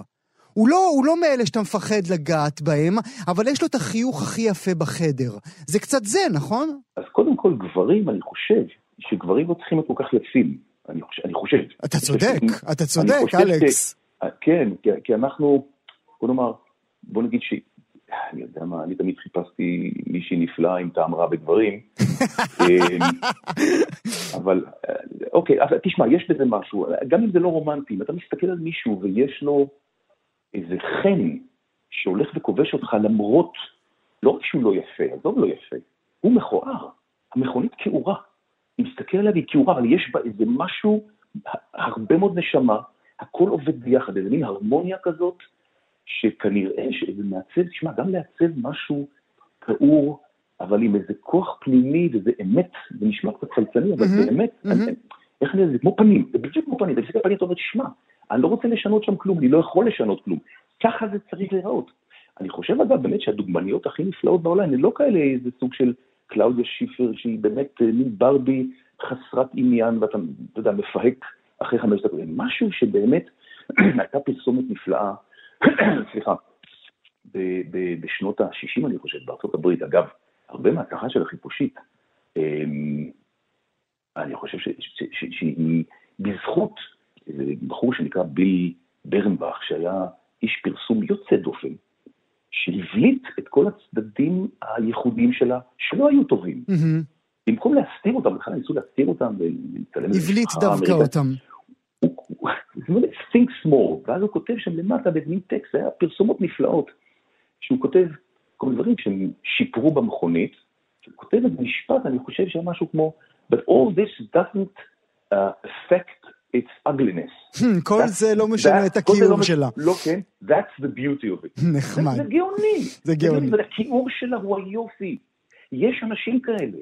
[0.53, 2.95] הוא לא, הוא לא מאלה שאתה מפחד לגעת בהם,
[3.27, 5.31] אבל יש לו את החיוך הכי יפה בחדר.
[5.67, 6.79] זה קצת זה, נכון?
[6.97, 8.63] אז קודם כל, גברים, אני חושב
[8.99, 10.57] שגברים לא צריכים להיות כל כך יפים.
[10.89, 11.57] אני חושב, אני חושב.
[11.85, 13.95] אתה צודק, אתה צודק, אלכס.
[14.23, 15.67] ש- כן, כי, כי אנחנו,
[16.21, 16.51] בוא נאמר,
[17.03, 17.53] בוא נגיד ש...
[18.31, 21.79] אני יודע מה, אני תמיד חיפשתי מישהי נפלאה עם טעם רע בגברים.
[22.61, 22.99] אמ,
[24.37, 24.95] אבל, אה,
[25.33, 28.57] אוקיי, אבל תשמע, יש בזה משהו, גם אם זה לא רומנטי, אם אתה מסתכל על
[28.57, 29.67] מישהו ויש לו
[30.53, 31.37] איזה חן
[31.89, 33.53] שהולך וכובש אותך למרות,
[34.23, 35.75] לא רק שהוא לא יפה, עזוב לא יפה,
[36.19, 36.87] הוא מכוער,
[37.35, 38.15] המכונית כעורה.
[38.79, 41.07] אני מסתכל עליה והיא כעורה, אבל יש בה איזה משהו,
[41.73, 42.79] הרבה מאוד נשמה,
[43.19, 45.35] הכל עובד ביחד, איזה מין הרמוניה כזאת,
[46.05, 49.07] שכנראה שזה מעצב, תשמע, גם לעצב משהו
[49.65, 50.19] פעור,
[50.61, 54.49] אבל עם איזה כוח פנימי, וזה אמת, זה נשמע קצת חלצני, אבל זה אמת.
[54.65, 54.95] אני-
[55.41, 57.55] איך אני, זה כמו פנים, זה בדיוק כמו פנים, אתה מסתכל על פנים, אתה אומר,
[57.57, 57.85] שמע,
[58.31, 60.39] אני לא רוצה לשנות שם כלום, אני לא יכול לשנות כלום.
[60.83, 61.91] ככה זה צריך להיראות.
[62.39, 65.93] אני חושב אגב באמת שהדוגמניות הכי נפלאות בעולם הן לא כאלה איזה סוג של
[66.27, 68.67] קלאודיה שיפר שהיא באמת אה, מין ברבי
[69.01, 70.17] חסרת עניין ואתה
[70.51, 71.25] אתה יודע, מפהק
[71.59, 72.19] אחרי חמש דקות.
[72.27, 73.25] משהו שבאמת
[73.99, 75.13] הייתה פרסומת נפלאה,
[76.11, 76.35] סליחה,
[78.01, 79.81] בשנות ה-60 אני חושב, בארצות הברית.
[79.81, 80.05] אגב,
[80.49, 81.75] הרבה מהקהל של החיפושית,
[82.37, 83.09] אמ,
[84.17, 84.57] אני חושב
[85.11, 85.83] שהיא
[86.19, 86.79] בזכות
[87.67, 88.73] בחור שנקרא ביל
[89.05, 90.05] ברנבך, שהיה
[90.43, 91.73] איש פרסום יוצא דופן,
[92.51, 96.63] שהבליט את כל הצדדים הייחודיים שלה, שלא היו טובים.
[96.67, 97.01] מהמם.
[97.47, 100.91] במקום להסתיר אותם, בכלל ניסו להסתיר אותם איזה הבליט דווקא.
[100.91, 101.27] אותם.
[102.75, 106.91] זה באמת think small, ואז הוא כותב שם למטה במין טקסט, זה היה פרסומות נפלאות,
[107.61, 108.05] שהוא כותב
[108.57, 110.51] כל מיני דברים שהם שיפרו במכונית,
[111.05, 113.13] הוא כותב איזה משפט, אני חושב שהיה משהו כמו,
[113.53, 114.79] but all this doesn't
[115.33, 117.31] uh, affect its ugliness.
[117.59, 118.97] Hmm, כל זה לא משנה את
[119.29, 119.69] לא מש- שלה.
[119.77, 121.61] לא כן, that's the beauty of it.
[121.77, 122.15] נחמד.
[122.15, 122.79] זה גאוני.
[123.03, 123.49] זה גאוני.
[123.51, 125.17] והכיעור שלה הוא היופי.
[125.71, 126.77] יש אנשים כאלה.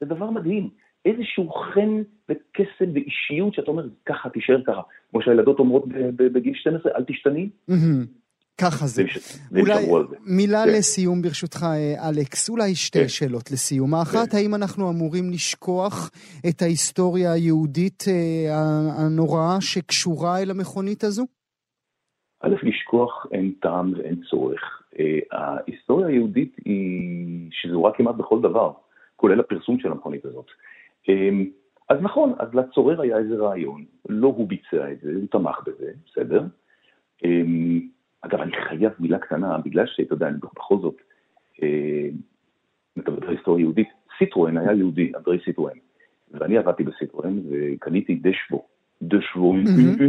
[0.00, 0.70] זה דבר מדהים.
[1.04, 4.80] איזשהו חן וקסם ואישיות שאתה אומר, ככה, תישאר ככה.
[5.10, 5.84] כמו שהילדות אומרות
[6.16, 7.48] בגיל 12, אל תשתני.
[8.60, 9.02] ככה זה.
[9.60, 9.86] אולי.
[10.26, 10.72] מילה כן.
[10.78, 12.50] לסיום ברשותך, אה, אלכס.
[12.50, 13.08] אולי שתי כן.
[13.08, 13.94] שאלות לסיום.
[13.94, 14.36] האחת, כן.
[14.36, 16.10] האם אנחנו אמורים לשכוח
[16.48, 18.54] את ההיסטוריה היהודית אה,
[18.98, 21.26] הנוראה שקשורה אל המכונית הזו?
[22.42, 24.60] א', לשכוח אין טעם ואין צורך.
[24.98, 28.72] אה, ההיסטוריה היהודית היא שזורה כמעט בכל דבר,
[29.18, 30.46] כולל הפרסום של המכונית הזאת.
[31.08, 31.30] אה,
[31.88, 35.92] אז נכון, אז לצורר היה איזה רעיון, לא הוא ביצע את זה, הוא תמך בזה,
[36.06, 36.42] בסדר?
[37.24, 37.42] אה,
[38.20, 40.96] אגב, אני חייב מילה קטנה, בגלל שאתה יודע, אני בכל זאת,
[41.62, 42.08] אה,
[42.98, 45.76] אתה מדבר היסטוריה יהודית, סיטרואן היה יהודי, אנדרי סיטרואן,
[46.30, 48.66] ואני עבדתי בסיטרואן וקניתי דה שבו,
[49.02, 49.54] דה שבו,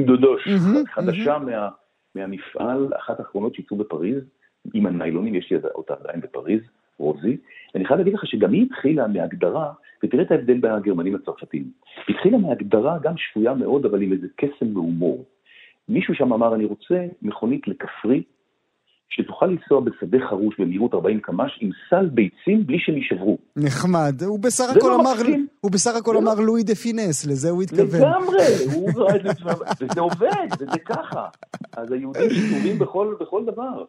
[0.06, 1.70] deux chevaux, מהמם, חדשה מה...
[2.16, 4.24] מהמפעל, אחת האחרונות שיצאו בפריז,
[4.74, 6.62] עם הניילונים, יש לי אותה עדיין בפריז,
[7.00, 7.38] רוזי,
[7.74, 9.72] ואני חייב להגיד לך שגם היא התחילה מהגדרה,
[10.04, 11.64] ותראה את ההבדל בין הגרמנים לצרפתים,
[12.08, 15.26] היא התחילה מהגדרה גם שפויה מאוד, אבל עם איזה קסם והומור.
[15.90, 18.24] מישהו שם אמר, אני רוצה מכונית לכפרי,
[19.10, 23.38] שתוכל לנסוע בשדה חרוש במהירות 40 קמ"ש עם סל ביצים בלי שהם יישברו.
[23.56, 24.24] נחמד.
[24.26, 25.12] הוא בסך הכל לא אמר.
[25.62, 28.02] הוא בסך הכל לא- אמר לואי דה פינס, לזה הוא התכוון.
[28.02, 28.44] לגמרי,
[28.76, 29.30] הוא ראה את זה,
[29.86, 31.28] וזה עובד, וזה ככה.
[31.78, 33.86] אז היהודים שטובים בכל, בכל דבר.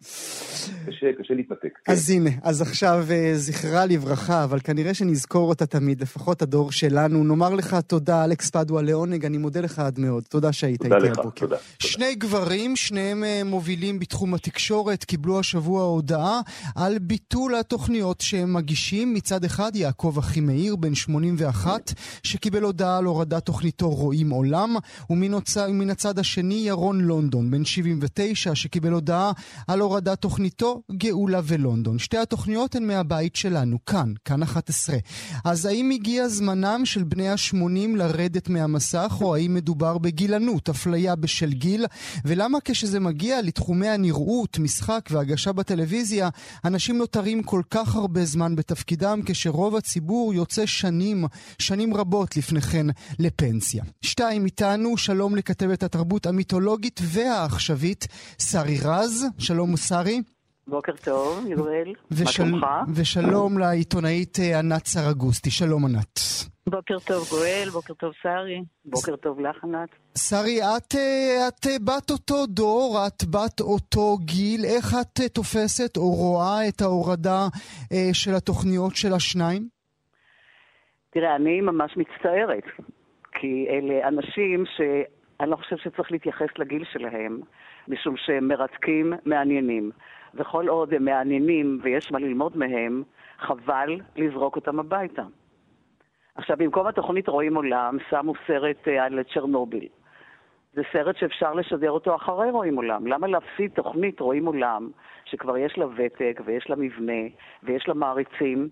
[0.00, 1.78] קשה, קשה להתנתק.
[1.84, 1.92] כן.
[1.92, 7.24] אז הנה, אז עכשיו אה, זכרה לברכה, אבל כנראה שנזכור אותה תמיד, לפחות הדור שלנו.
[7.24, 10.24] נאמר לך תודה, אלכס פדווה לעונג, אני מודה לך עד מאוד.
[10.28, 11.46] תודה שהיית תודה איתי לך, הבוקר.
[11.46, 11.56] תודה.
[11.78, 16.40] שני גברים, שניהם אה, מובילים בתחום התקשורת, קיבלו השבוע הודעה
[16.76, 19.14] על ביטול התוכניות שהם מגישים.
[19.14, 24.76] מצד אחד, יעקב אחימאיר, בן 81, שקיבל הודעה על הורדת תוכניתו רואים עולם,
[25.10, 29.32] ומן הצד השני, ירון לונדון, בן 79, שקיבל הודעה
[29.68, 31.98] על הורדת תוכניתו גאולה ולונדון.
[31.98, 34.96] שתי התוכניות הן מהבית שלנו, כאן, כאן 11.
[35.44, 41.52] אז האם הגיע זמנם של בני ה-80 לרדת מהמסך, או האם מדובר בגילנות, אפליה בשל
[41.52, 41.86] גיל?
[42.24, 46.28] ולמה כשזה מגיע לתחומי הנראות, משחק והגשה בטלוויזיה,
[46.64, 51.24] אנשים נותרים כל כך הרבה זמן בתפקידם, כשרוב הציבור יוצא שנים,
[51.58, 52.86] שנים רבות לפני כן
[53.18, 53.84] לפנסיה.
[54.02, 58.06] שתיים איתנו, שלום לכתבת התרבות המיתולוגית והעכשווית,
[58.38, 59.24] שרי רז.
[59.38, 60.22] שלום שרי.
[60.66, 61.94] בוקר טוב, יגואל.
[62.10, 62.24] ושל...
[62.24, 62.66] מה שלומך?
[62.94, 65.50] ושלום לעיתונאית אה, ענת סרגוסטי.
[65.50, 66.18] שלום ענת.
[66.66, 68.62] בוקר טוב, גואל, בוקר טוב, שרי.
[68.84, 69.88] בוקר טוב לך, ענת.
[70.18, 75.96] שרי, את, אה, את אה, בת אותו דור, את בת אותו גיל, איך את תופסת
[75.96, 77.46] או רואה את ההורדה
[78.12, 79.68] של התוכניות של השניים?
[81.10, 82.64] תראה, אני ממש מצטערת,
[83.32, 87.40] כי אלה אנשים שאני לא חושבת שצריך להתייחס לגיל שלהם,
[87.90, 89.90] משום שהם מרתקים, מעניינים.
[90.34, 93.02] וכל עוד הם מעניינים ויש מה ללמוד מהם,
[93.38, 95.22] חבל לזרוק אותם הביתה.
[96.34, 99.88] עכשיו, במקום התוכנית רואים עולם, שמו סרט אה, על צ'רנוביל.
[100.74, 103.06] זה סרט שאפשר לשדר אותו אחרי רואים עולם.
[103.06, 104.90] למה להפסיד תוכנית רואים עולם,
[105.24, 107.22] שכבר יש לה ותק ויש לה מבנה
[107.62, 108.68] ויש לה מעריצים,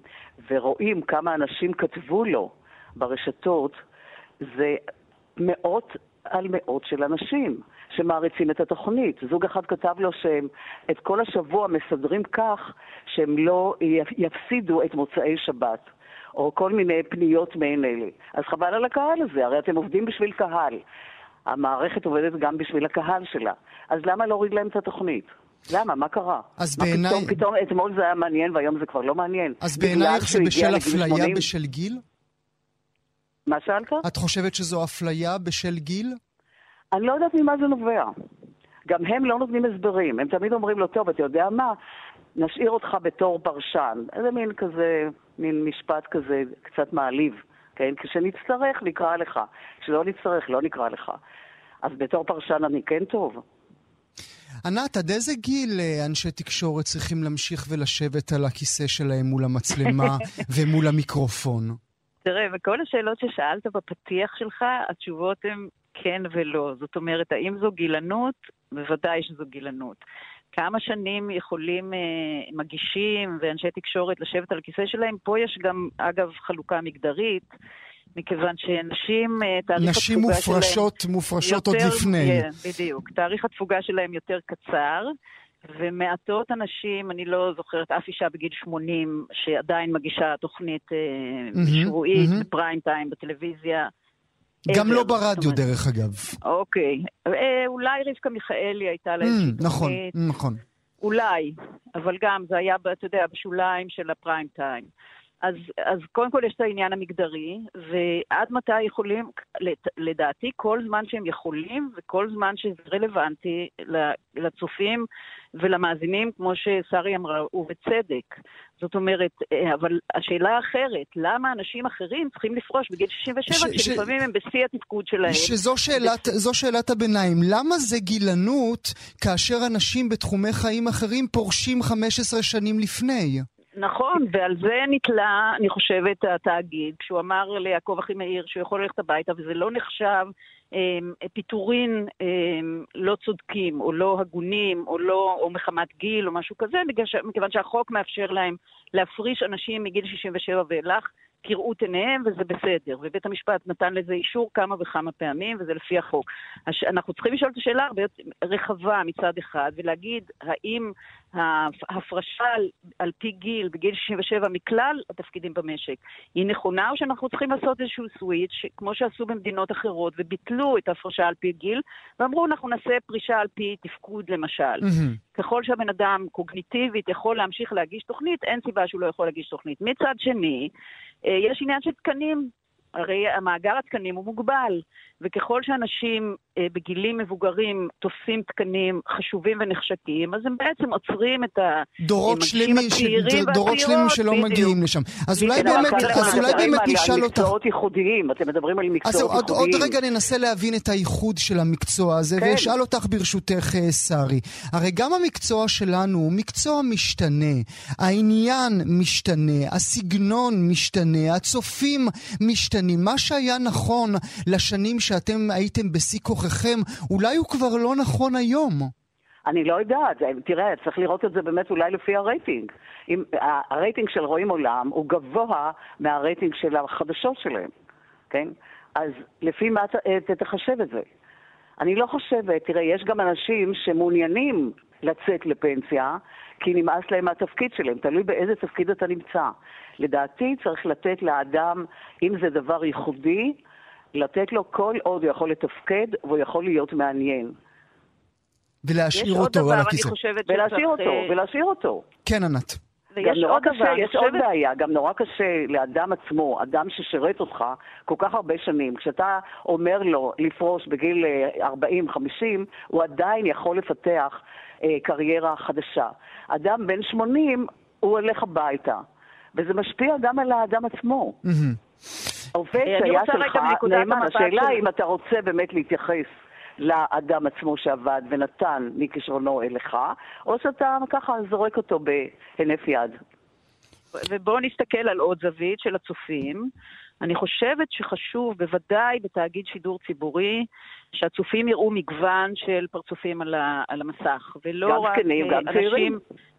[0.50, 2.52] ורואים כמה אנשים כתבו לו
[2.96, 3.72] ברשתות,
[4.40, 4.76] זה
[5.36, 7.60] מאות על מאות של אנשים
[7.96, 9.16] שמעריצים את התוכנית.
[9.30, 10.48] זוג אחד כתב לו שהם
[10.90, 12.60] את כל השבוע מסדרים כך
[13.14, 13.74] שהם לא
[14.18, 15.80] יפסידו את מוצאי שבת.
[16.34, 18.06] או כל מיני פניות מעין אלה.
[18.34, 20.74] אז חבל על הקהל הזה, הרי אתם עובדים בשביל קהל.
[21.46, 23.52] המערכת עובדת גם בשביל הקהל שלה.
[23.88, 25.24] אז למה להוריד להם את התוכנית?
[25.72, 25.94] למה?
[25.94, 26.40] מה קרה?
[26.56, 29.54] אז מה בעיניי- פתאום, פתאום אתמול זה היה מעניין והיום זה כבר לא מעניין?
[29.60, 31.34] אז בעינייך זה בשל אפליה 80?
[31.36, 31.98] בשל גיל?
[33.46, 33.92] מה שאלת?
[34.06, 36.14] את חושבת שזו אפליה בשל גיל?
[36.92, 38.04] אני לא יודעת ממה זה נובע.
[38.88, 40.20] גם הם לא נותנים הסברים.
[40.20, 41.72] הם תמיד אומרים לו, טוב, אתה יודע מה?
[42.36, 43.98] נשאיר אותך בתור פרשן.
[44.12, 47.34] איזה מין כזה, מין משפט כזה קצת מעליב.
[47.76, 47.94] כן?
[47.96, 49.40] כשנצטרך, נקרא לך.
[49.80, 51.12] כשלא נצטרך, לא נקרא לך.
[51.82, 53.42] אז בתור פרשן אני כן טוב.
[54.66, 60.16] ענת, עד איזה גיל אה, אנשי תקשורת צריכים להמשיך ולשבת על הכיסא שלהם מול המצלמה
[60.54, 61.62] ומול המיקרופון?
[62.24, 65.68] תראה, וכל השאלות ששאלת בפתיח שלך, התשובות הן
[66.02, 66.74] כן ולא.
[66.80, 68.34] זאת אומרת, האם זו גילנות?
[68.72, 69.96] בוודאי שזו גילנות.
[70.52, 71.98] כמה שנים יכולים אה,
[72.52, 75.16] מגישים ואנשי תקשורת לשבת על הכיסא שלהם?
[75.24, 77.48] פה יש גם, אגב, חלוקה מגדרית,
[78.16, 81.14] מכיוון שנשים, אה, תאריך נשים התפוגה מופרשות, שלהם...
[81.14, 82.26] מופרשות עוד יותר- לפני.
[82.26, 83.10] כן, בדיוק.
[83.10, 85.04] תאריך התפוגה שלהם יותר קצר.
[85.78, 90.86] ומעטות אנשים, אני לא זוכרת אף אישה בגיל 80 שעדיין מגישה תוכנית
[91.54, 92.40] מהמם, שבועית מהמם.
[92.40, 93.88] בפריים טיים בטלוויזיה.
[94.76, 94.92] גם.
[94.92, 96.14] לא ברדיו, דרך אגב.
[96.44, 97.02] אוקיי.
[97.26, 97.32] אה,
[97.66, 100.14] אולי רבקה מיכאלי הייתה לה Mm, איזושהי נכון, תוכנית.
[100.28, 100.56] נכון.
[101.02, 101.52] אולי,
[101.94, 104.84] אבל גם זה היה, אתה יודע, בשוליים של הפריים טיים.
[105.42, 109.30] אז, אז קודם כל יש את העניין המגדרי, ועד מתי יכולים,
[109.98, 113.68] לדעתי, כל זמן שהם יכולים וכל זמן שזה רלוונטי
[114.36, 115.04] לצופים
[115.54, 118.28] ולמאזינים, כמו ששרי אמרה, ובצדק.
[118.80, 124.32] זאת אומרת, אה, אבל השאלה האחרת, למה אנשים אחרים צריכים לפרוש בגיל 67, כשלפעמים הם
[124.32, 125.32] בשיא התפקוד שלהם?
[125.32, 127.36] שזו שאלת, זו שאלת הביניים.
[127.50, 128.88] למה זה גילנות
[129.20, 133.40] כאשר אנשים בתחומי חיים אחרים פורשים 15 שנים לפני?
[133.78, 139.32] נכון, ועל זה נתלה, אני חושבת, התאגיד, כשהוא אמר ליעקב אחימאיר שהוא יכול ללכת הביתה,
[139.36, 140.26] וזה לא נחשב
[140.74, 140.98] אה,
[141.32, 142.26] פיטורין אה,
[142.94, 146.78] לא צודקים, או לא הגונים, או, לא, או מחמת גיל, או משהו כזה,
[147.24, 148.56] מכיוון שהחוק מאפשר להם
[148.94, 151.08] להפריש אנשים מגיל 67 ואילך.
[151.42, 152.98] כראות עיניהם וזה בסדר.
[153.02, 156.30] ובית המשפט נתן לזה אישור כמה וכמה פעמים, וזה לפי החוק.
[156.66, 156.84] הש...
[156.84, 160.92] אנחנו צריכים לשאול את השאלה הרבה יותר רחבה מצד אחד, ולהגיד האם
[161.32, 162.68] ההפרשה על,
[162.98, 165.96] על פי גיל, בגיל 67 מכלל התפקידים במשק,
[166.34, 171.26] היא נכונה, או שאנחנו צריכים לעשות איזשהו סוויץ', כמו שעשו במדינות אחרות, וביטלו את ההפרשה
[171.26, 171.80] על פי גיל,
[172.20, 174.80] ואמרו, אנחנו נעשה פרישה על פי תפקוד למשל.
[174.80, 175.28] Mm-hmm.
[175.38, 179.80] ככל שהבן אדם קוגניטיבית יכול להמשיך להגיש תוכנית, אין סיבה שהוא לא יכול להגיש תוכנית.
[179.80, 180.68] מצד שני,
[181.24, 182.50] יש עניין של תקנים.
[182.94, 184.80] הרי המאגר התקנים הוא מוגבל,
[185.22, 192.78] וככל שאנשים אה, בגילים מבוגרים תופסים תקנים חשובים ונחשקים, אז הם בעצם עוצרים את המגשים
[192.78, 193.54] הצעירים והצעירות.
[193.54, 194.46] דורות שלמים שלא בדיוק.
[194.46, 195.00] מגיעים לשם.
[195.28, 197.38] אז אולי באמת, אז אולי באמת נשאל אותך...
[197.38, 199.44] מקצועות ייחודיים, אתם מדברים על מקצועות ייחודיים.
[199.44, 202.46] אז עוד, עוד רגע ננסה להבין את הייחוד של המקצוע הזה, כן.
[202.46, 204.40] ואשאל אותך ברשותך, אה, שרי.
[204.72, 207.54] הרי גם המקצוע שלנו הוא מקצוע משתנה,
[207.98, 212.08] העניין משתנה, הסגנון משתנה, הצופים
[212.40, 213.04] משתנים.
[213.04, 214.14] מה שהיה נכון
[214.46, 216.78] לשנים שאתם הייתם בשיא כוחכם,
[217.10, 218.72] אולי הוא כבר לא נכון היום.
[219.46, 222.72] אני לא יודעת, תראה, צריך לראות את זה באמת אולי לפי הרייטינג.
[223.08, 223.22] אם,
[223.70, 227.70] הרייטינג של רואים עולם הוא גבוה מהרייטינג של החדשות שלהם,
[228.30, 228.48] כן?
[228.94, 229.10] אז
[229.42, 231.00] לפי מה אתה תחשב את זה?
[231.80, 236.16] אני לא חושבת, תראה, יש גם אנשים שמעוניינים לצאת לפנסיה,
[236.60, 239.48] כי נמאס להם מהתפקיד שלהם, תלוי באיזה תפקיד אתה נמצא.
[239.98, 241.84] לדעתי צריך לתת לאדם,
[242.22, 243.52] אם זה דבר ייחודי,
[244.14, 247.52] לתת לו כל עוד הוא יכול לתפקד והוא יכול להיות מעניין.
[248.84, 250.08] ולהשאיר אותו על הכיסא.
[250.48, 252.02] ולהשאיר אותו, ולהשאיר אותו.
[252.24, 252.78] כן, ענת.
[253.26, 257.64] גם נורא קשה, דבר, יש עוד בעיה, גם נורא קשה לאדם עצמו, אדם ששירת אותך
[258.04, 261.24] כל כך הרבה שנים, כשאתה אומר לו לפרוש בגיל
[261.60, 262.56] 40-50, אה,
[262.86, 264.40] הוא עדיין יכול לפתח
[264.82, 266.08] אה, קריירה חדשה.
[266.48, 267.66] אדם בן 80,
[268.00, 269.00] הוא הולך הביתה,
[269.54, 271.32] וזה משפיע גם על האדם עצמו.
[271.44, 272.37] Mm-hmm.
[272.52, 276.26] עובד שהיה שלך נאמן, השאלה אם אתה רוצה באמת להתייחס
[276.78, 279.96] לאדם עצמו שעבד ונתן מכישרונו אליך,
[280.46, 283.10] או שאתה ככה זורק אותו בהינף יד.
[284.30, 286.68] ובואו נסתכל על עוד זווית של הצופים.
[287.22, 290.66] אני חושבת שחשוב, בוודאי בתאגיד שידור ציבורי,
[291.12, 293.54] שהצופים יראו מגוון של פרצופים על,
[293.88, 295.72] המסך, ולא גם רק זקנים, גם אנשים...
[295.72, 296.18] צעירים.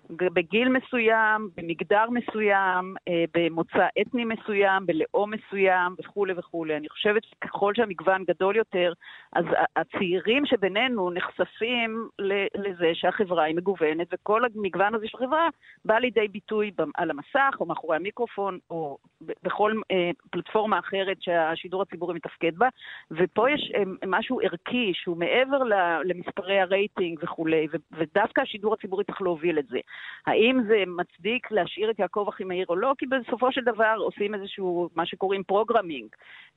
[0.10, 6.78] בגיל מסוים, במגדר מסוים, אה, במוצא אתני מסוים, בלאום מסוים וכולי וכולי.
[6.78, 8.94] אני חושבת שככל שהמגוון גדול יותר,
[9.34, 9.46] אז
[9.76, 12.10] הצעירים שבינינו נחשפים
[12.56, 15.50] לזה שהחברה היא מגוונת, וכל המגוון הזה של החברה
[15.86, 18.98] בא לידי ביטוי על המסך, או מאחורי המיקרופון, או
[19.44, 22.68] בכל אה, פלטפורמה אחרת שהשידור הציבורי מתפקד בה.
[23.12, 25.64] ופה יש אה, משהו ערכי שהוא מעבר
[26.04, 29.80] למספרי הרייטינג וכולי, ודווקא השידור הציבורי צריך להוביל את זה.
[30.28, 32.94] האם זה מצדיק להשאיר את יעקב אחימאיר או לא?
[32.98, 36.08] כי בסופו של דבר עושים איזשהו, מה שקוראים programming,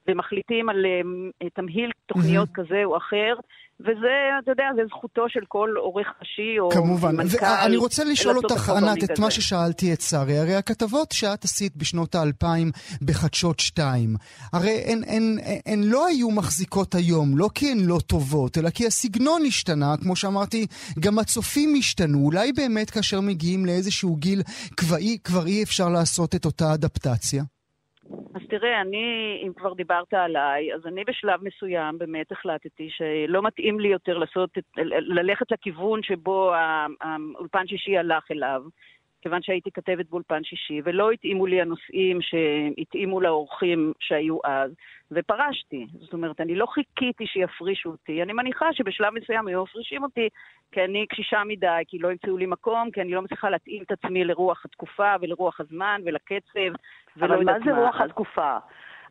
[0.09, 2.49] ומחליטים על um, תמהיל תוכניות.
[2.55, 3.35] כזה או אחר,
[3.81, 7.17] וזה, אתה יודע, זה זכותו של כל עורך ראשי או כמובן.
[7.17, 7.39] מנכ"ל.
[7.39, 7.57] כמובן.
[7.67, 10.39] אני רוצה לשאול אותך, ענת, את מה ששאלתי את שרי.
[10.39, 12.71] הרי הכתבות שאת עשית בשנות האלפיים
[13.03, 14.17] בחדשות 2,
[14.53, 18.71] הרי הן, הן, הן, הן לא היו מחזיקות היום, לא כי הן לא טובות, אלא
[18.71, 20.67] כי הסגנון השתנה, כמו שאמרתי,
[21.01, 22.25] גם הצופים השתנו.
[22.25, 24.43] אולי באמת כאשר מגיעים לאיזשהו גיל
[24.77, 27.43] כבר כבר אי אפשר לעשות את אותה אדפטציה?
[28.35, 33.81] אז תראה, אני, אם כבר דיברת עליי, אז אני בשלב מסוים באמת החלטתי שלא מתאים
[33.81, 36.53] לי יותר לעשות, ללכת לכיוון שבו
[37.01, 38.63] האולפן שישי הלך אליו.
[39.23, 44.71] כיוון שהייתי כתבת באולפן שישי, ולא התאימו לי הנושאים שהתאימו לאורחים שהיו אז,
[45.11, 45.87] ופרשתי.
[46.01, 50.29] זאת אומרת, אני לא חיכיתי שיפרישו אותי, אני מניחה שבשלב מסוים היו מפרישים אותי,
[50.73, 53.91] כי אני קשישה מדי, כי לא ימצאו לי מקום, כי אני לא מצליחה להתאים את
[53.93, 56.73] עצמי לרוח התקופה ולרוח הזמן ולקצב,
[57.17, 57.53] ולא יודעת מה.
[57.53, 58.57] אבל מה זה רוח התקופה?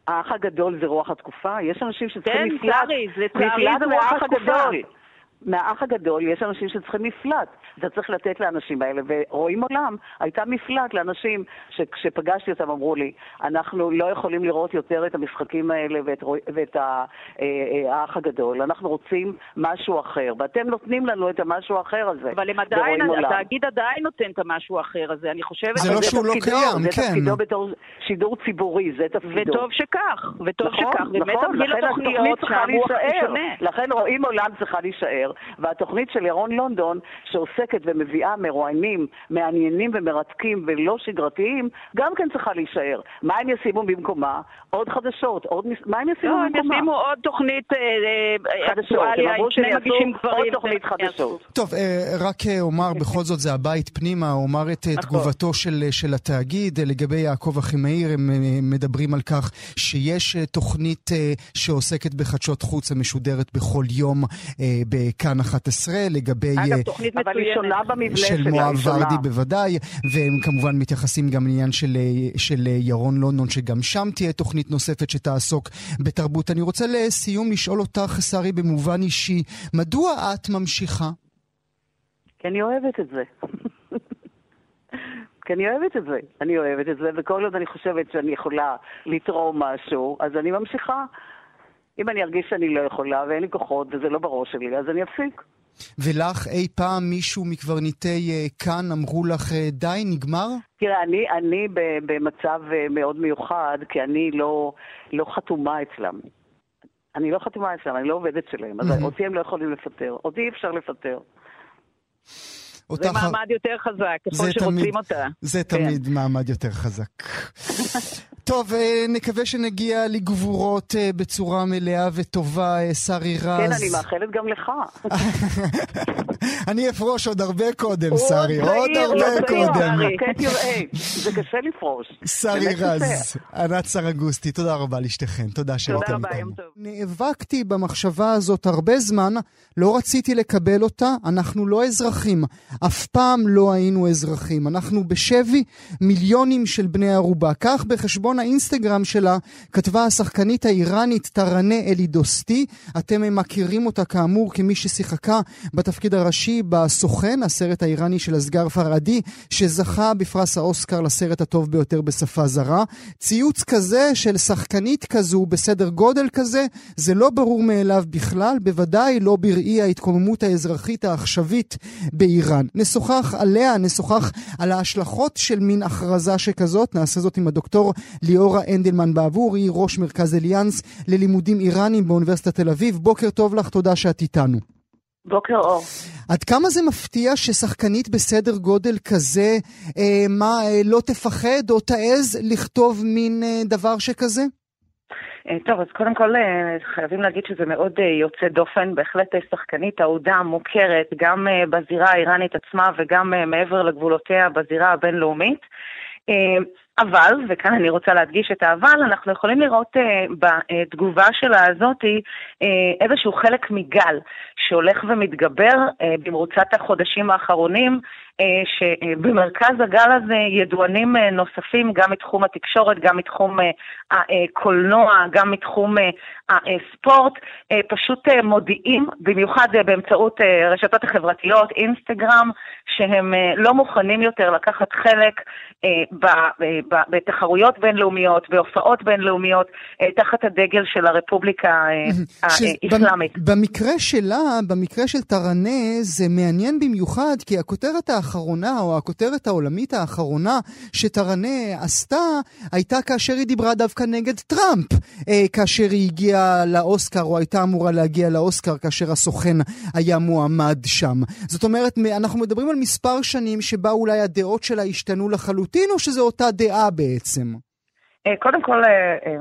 [0.07, 1.61] האח הגדול זה רוח התקופה?
[1.61, 5.00] יש אנשים שצריכים כן, מפלט, מפלט זה רוח התקופה.
[5.45, 7.49] מהאח הגדול יש אנשים שצריכים מפלט.
[7.79, 13.11] אתה צריך לתת לאנשים האלה, ורואים עולם, הייתה מפלט לאנשים שכשפגשתי אותם אמרו לי,
[13.43, 16.23] אנחנו לא יכולים לראות יותר את המשחקים האלה ואת,
[16.53, 17.05] ואת אה,
[17.41, 22.31] אה, האח הגדול, אנחנו רוצים משהו אחר, ואתם נותנים לנו את המשהו האחר הזה.
[22.31, 25.77] אבל הם עדיין, התאגיד עדיין נותן את המשהו האחר הזה, אני חושבת...
[25.77, 26.81] זה לא שהוא לא קיים, כן.
[26.81, 27.69] זה תפקידו בתור
[28.07, 29.51] שידור ציבורי, זה תפקידו.
[29.51, 33.33] וטוב שכך, וטוב נכון, שכך, באמת נכון, לכן התוכנית צריכה להישאר.
[33.61, 36.99] לכן רואים עולם צריכה להישאר, והתוכנית של ירון לונדון,
[37.31, 43.01] שעוסקת ומביאה מרואיינים מעניינים ומרתקים ולא שגרתיים, גם כן צריכה להישאר.
[43.21, 44.41] מה הם ישימו במקומה?
[44.69, 45.65] עוד חדשות, עוד...
[45.85, 46.75] מה הם ישימו לא, במקומה?
[46.75, 50.37] הם ישימו עוד תוכנית אה, אקטואליה עם שני מגישים גברים.
[50.37, 51.41] עוד תוכנית חדשות.
[51.53, 55.01] טוב, אה, רק אה, אומר, בכל זאת זה הבית פנימה, אומר את נכון.
[55.01, 56.79] תגובתו של, של התאגיד.
[56.79, 58.29] לגבי יעקב אחימאיר, הם
[58.61, 61.09] מדברים על כך שיש תוכנית
[61.53, 64.23] שעוסקת בחדשות חוץ המשודרת בכל יום
[65.21, 66.55] בכאן 11, לגבי...
[66.65, 69.71] אגב, תוכנית אבל היא שונה במבנה שלה, של מואב ורדי בוודאי,
[70.11, 71.93] והם כמובן מתייחסים גם לעניין של,
[72.37, 75.69] של ירון לונדון, שגם שם תהיה תוכנית נוספת שתעסוק
[76.05, 76.51] בתרבות.
[76.51, 79.43] אני רוצה לסיום לשאול אותך, שרי, במובן אישי,
[79.73, 81.09] מדוע את ממשיכה?
[82.39, 83.23] כי אני אוהבת את זה.
[85.45, 86.19] כי אני אוהבת את זה.
[86.41, 91.05] אני אוהבת את זה, וכל עוד אני חושבת שאני יכולה לתרום משהו, אז אני ממשיכה.
[91.99, 95.03] אם אני ארגיש שאני לא יכולה ואין לי כוחות וזה לא בראש שלי, אז אני
[95.03, 95.41] אפסיק.
[95.99, 100.47] ולך אי פעם מישהו מקברניטי uh, כאן אמרו לך uh, די, נגמר?
[100.79, 101.67] תראה, אני, אני
[102.05, 104.73] במצב uh, מאוד מיוחד, כי אני לא,
[105.13, 106.19] לא חתומה אצלם.
[107.15, 109.03] אני לא חתומה אצלם, אני לא עובדת שלהם, אז mm-hmm.
[109.03, 110.17] אותי הם לא יכולים לפטר.
[110.25, 111.19] אותי אי אפשר לפטר.
[112.89, 115.27] זה מעמד יותר חזק, ככל שרוצים אותה.
[115.41, 115.77] זה כן.
[115.77, 117.23] תמיד מעמד יותר חזק.
[118.43, 123.43] טוב, אה, נקווה שנגיע לגבורות אה, בצורה מלאה וטובה, אה, שרי רז.
[123.43, 124.71] כן, אני מאחלת גם לך.
[126.71, 129.99] אני אפרוש עוד הרבה קודם, שרי, עוד הרבה קודם.
[130.19, 130.33] כן,
[130.93, 132.07] זה קשה לפרוש.
[132.25, 136.51] שרי רז, ענת סרגוסטי, תודה רבה לשתיכן, תודה שהייתם איתנו.
[136.75, 139.33] נאבקתי במחשבה הזאת הרבה זמן,
[139.77, 142.43] לא רציתי לקבל אותה, אנחנו לא אזרחים.
[142.85, 144.67] אף פעם לא היינו אזרחים.
[144.67, 145.63] אנחנו בשבי
[146.01, 147.53] מיליונים של בני ערובה.
[147.59, 149.37] כך בחשבון האינסטגרם שלה
[149.71, 152.65] כתבה השחקנית האיראנית טרנה אלידוסטי.
[152.97, 155.41] אתם מכירים אותה כאמור כמי ששיחקה
[155.73, 162.47] בתפקיד הראשי בסוכן, הסרט האיראני של אסגר פרעדי, שזכה בפרס האוסקר לסרט הטוב ביותר בשפה
[162.47, 162.83] זרה.
[163.19, 166.65] ציוץ כזה של שחקנית כזו בסדר גודל כזה,
[166.95, 171.77] זה לא ברור מאליו בכלל, בוודאי לא בראי ההתקוממות האזרחית העכשווית
[172.13, 172.65] באיראן.
[172.75, 176.95] נשוחח עליה, נשוחח על ההשלכות של מין הכרזה שכזאת.
[176.95, 177.93] נעשה זאת עם הדוקטור
[178.23, 182.95] ליאורה אנדלמן בעבור, היא ראש מרכז אליאנס ללימודים איראנים באוניברסיטת תל אביב.
[182.95, 184.57] בוקר טוב לך, תודה שאת איתנו.
[185.25, 185.81] בוקר אור.
[186.29, 189.57] עד כמה זה מפתיע ששחקנית בסדר גודל כזה,
[189.97, 194.41] אה, מה, אה, לא תפחד או תעז לכתוב מין אה, דבר שכזה?
[195.49, 200.01] אה, טוב, אז קודם כל אה, חייבים להגיד שזה מאוד אה, יוצא דופן, בהחלט שחקנית
[200.01, 205.59] אהודה, מוכרת, גם בזירה האיראנית עצמה וגם מעבר לגבולותיה בזירה הבינלאומית.
[206.99, 212.21] אבל, וכאן אני רוצה להדגיש את האבל, אנחנו יכולים לראות uh, בתגובה שלה הזאתי
[212.63, 212.67] uh,
[213.01, 214.19] איזשהו חלק מגל
[214.55, 217.99] שהולך ומתגבר uh, במרוצת החודשים האחרונים,
[218.41, 223.57] uh, שבמרכז הגל הזה ידוענים uh, נוספים גם מתחום התקשורת, גם מתחום
[224.11, 225.95] הקולנוע, גם מתחום
[226.51, 230.43] הספורט, uh, פשוט uh, מודיעים, במיוחד באמצעות uh,
[230.73, 232.49] רשתות החברתיות, אינסטגרם,
[232.97, 235.33] שהם לא מוכנים יותר לקחת חלק
[237.09, 239.67] בתחרויות בינלאומיות, בהופעות בינלאומיות,
[240.01, 243.31] אה, תחת הדגל של הרפובליקה אה, האסלאמית.
[243.37, 250.59] במקרה שלה, במקרה של טראנה, זה מעניין במיוחד, כי הכותרת האחרונה, או הכותרת העולמית האחרונה
[250.93, 252.25] שטראנה עשתה,
[252.71, 254.87] הייתה כאשר היא דיברה דווקא נגד טראמפ,
[255.29, 259.57] אה, כאשר היא הגיעה לאוסקר, או הייתה אמורה להגיע לאוסקר, כאשר הסוכן
[259.93, 261.17] היה מועמד שם.
[261.47, 266.21] זאת אומרת, אנחנו מדברים על מספר שנים שבה אולי הדעות שלה השתנו לחלוטין, או שזו
[266.21, 266.91] אותה דעה?
[266.91, 267.53] בעצם?
[268.27, 269.37] אה, קודם כל, אה, אה,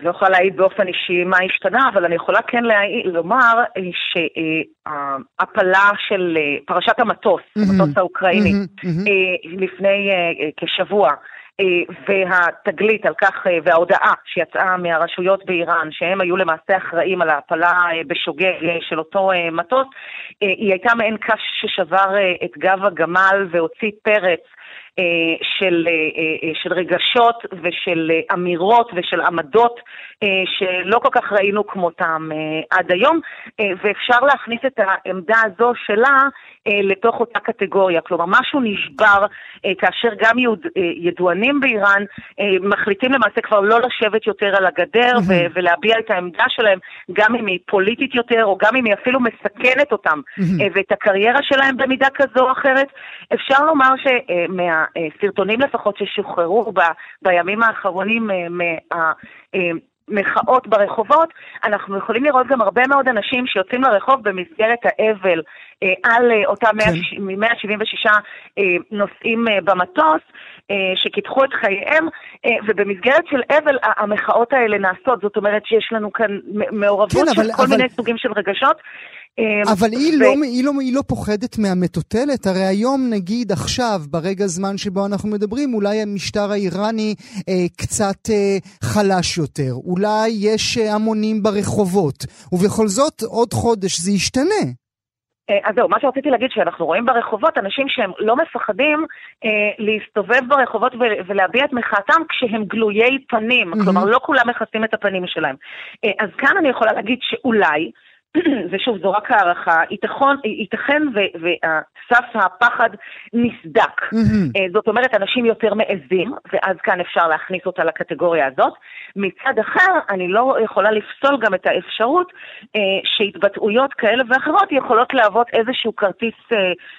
[0.00, 3.62] לא יכולה להעיד באופן אישי מה השתנה, אבל אני יכולה כן להעיד, לומר
[3.94, 8.52] שהפלה של פרשת המטוס, המטוס האוקראיני,
[9.44, 10.10] לפני
[10.56, 11.10] כשבוע,
[12.08, 17.72] והתגלית על כך, וההודעה שיצאה מהרשויות באיראן, שהם היו למעשה אחראים על ההפלה
[18.06, 19.86] בשוגג של אותו מטוס,
[20.40, 24.40] היא הייתה מעין קש ששבר את גב הגמל והוציא פרץ
[25.58, 25.86] של,
[26.62, 29.80] של רגשות ושל אמירות ושל עמדות
[30.44, 32.28] שלא כל כך ראינו כמותם
[32.70, 33.20] עד היום,
[33.60, 36.18] ואפשר להכניס את העמדה הזו שלה
[36.66, 38.00] לתוך אותה קטגוריה.
[38.00, 39.26] כלומר, משהו נשבר
[39.78, 40.36] כאשר גם
[40.96, 42.04] ידוענים באיראן
[42.60, 45.50] מחליטים למעשה כבר לא לשבת יותר על הגדר mm-hmm.
[45.54, 46.78] ולהביע את העמדה שלהם,
[47.12, 50.62] גם אם היא פוליטית יותר, או גם אם היא אפילו מסכנת אותם mm-hmm.
[50.74, 52.86] ואת הקריירה שלהם במידה כזו או אחרת.
[53.34, 53.92] אפשר לומר
[54.96, 56.80] שמהסרטונים לפחות ששוחררו ב,
[57.22, 59.12] בימים האחרונים מה...
[60.08, 61.28] מחאות ברחובות,
[61.64, 65.42] אנחנו יכולים לראות גם הרבה מאוד אנשים שיוצאים לרחוב במסגרת האבל
[65.82, 66.92] אה, על אה, אותם כן.
[67.20, 70.22] 176 אה, נוסעים אה, במטוס
[70.70, 72.08] אה, שקיפחו את חייהם,
[72.46, 76.38] אה, ובמסגרת של אבל המחאות האלה נעשות, זאת אומרת שיש לנו כאן
[76.72, 77.76] מעורבות כן, אבל, של כל אבל...
[77.76, 78.76] מיני סוגים של רגשות.
[79.38, 80.18] אמ, אבל היא, ו...
[80.18, 85.28] לא, היא, לא, היא לא פוחדת מהמטוטלת, הרי היום נגיד עכשיו, ברגע זמן שבו אנחנו
[85.28, 87.14] מדברים, אולי המשטר האיראני
[87.48, 92.18] אה, קצת אה, חלש יותר, אולי יש אה, המונים ברחובות,
[92.52, 94.64] ובכל זאת עוד חודש זה ישתנה.
[95.50, 99.06] אה, אז זהו, מה שרציתי להגיד, שאנחנו רואים ברחובות אנשים שהם לא מפחדים
[99.44, 100.92] אה, להסתובב ברחובות
[101.26, 103.84] ולהביע את מחאתם כשהם גלויי פנים, mm-hmm.
[103.84, 105.56] כלומר לא כולם מכסים את הפנים שלהם.
[106.04, 107.90] אה, אז כאן אני יכולה להגיד שאולי,
[108.72, 109.82] ושוב, זו רק הערכה,
[110.44, 112.90] ייתכן וסף הפחד
[113.32, 113.96] נסדק.
[114.02, 114.72] Mm-hmm.
[114.72, 118.72] זאת אומרת, אנשים יותר מעזים, ואז כאן אפשר להכניס אותה לקטגוריה הזאת.
[119.16, 122.32] מצד אחר, אני לא יכולה לפסול גם את האפשרות
[122.76, 126.58] אה, שהתבטאויות כאלה ואחרות יכולות להוות איזשהו כרטיס אה,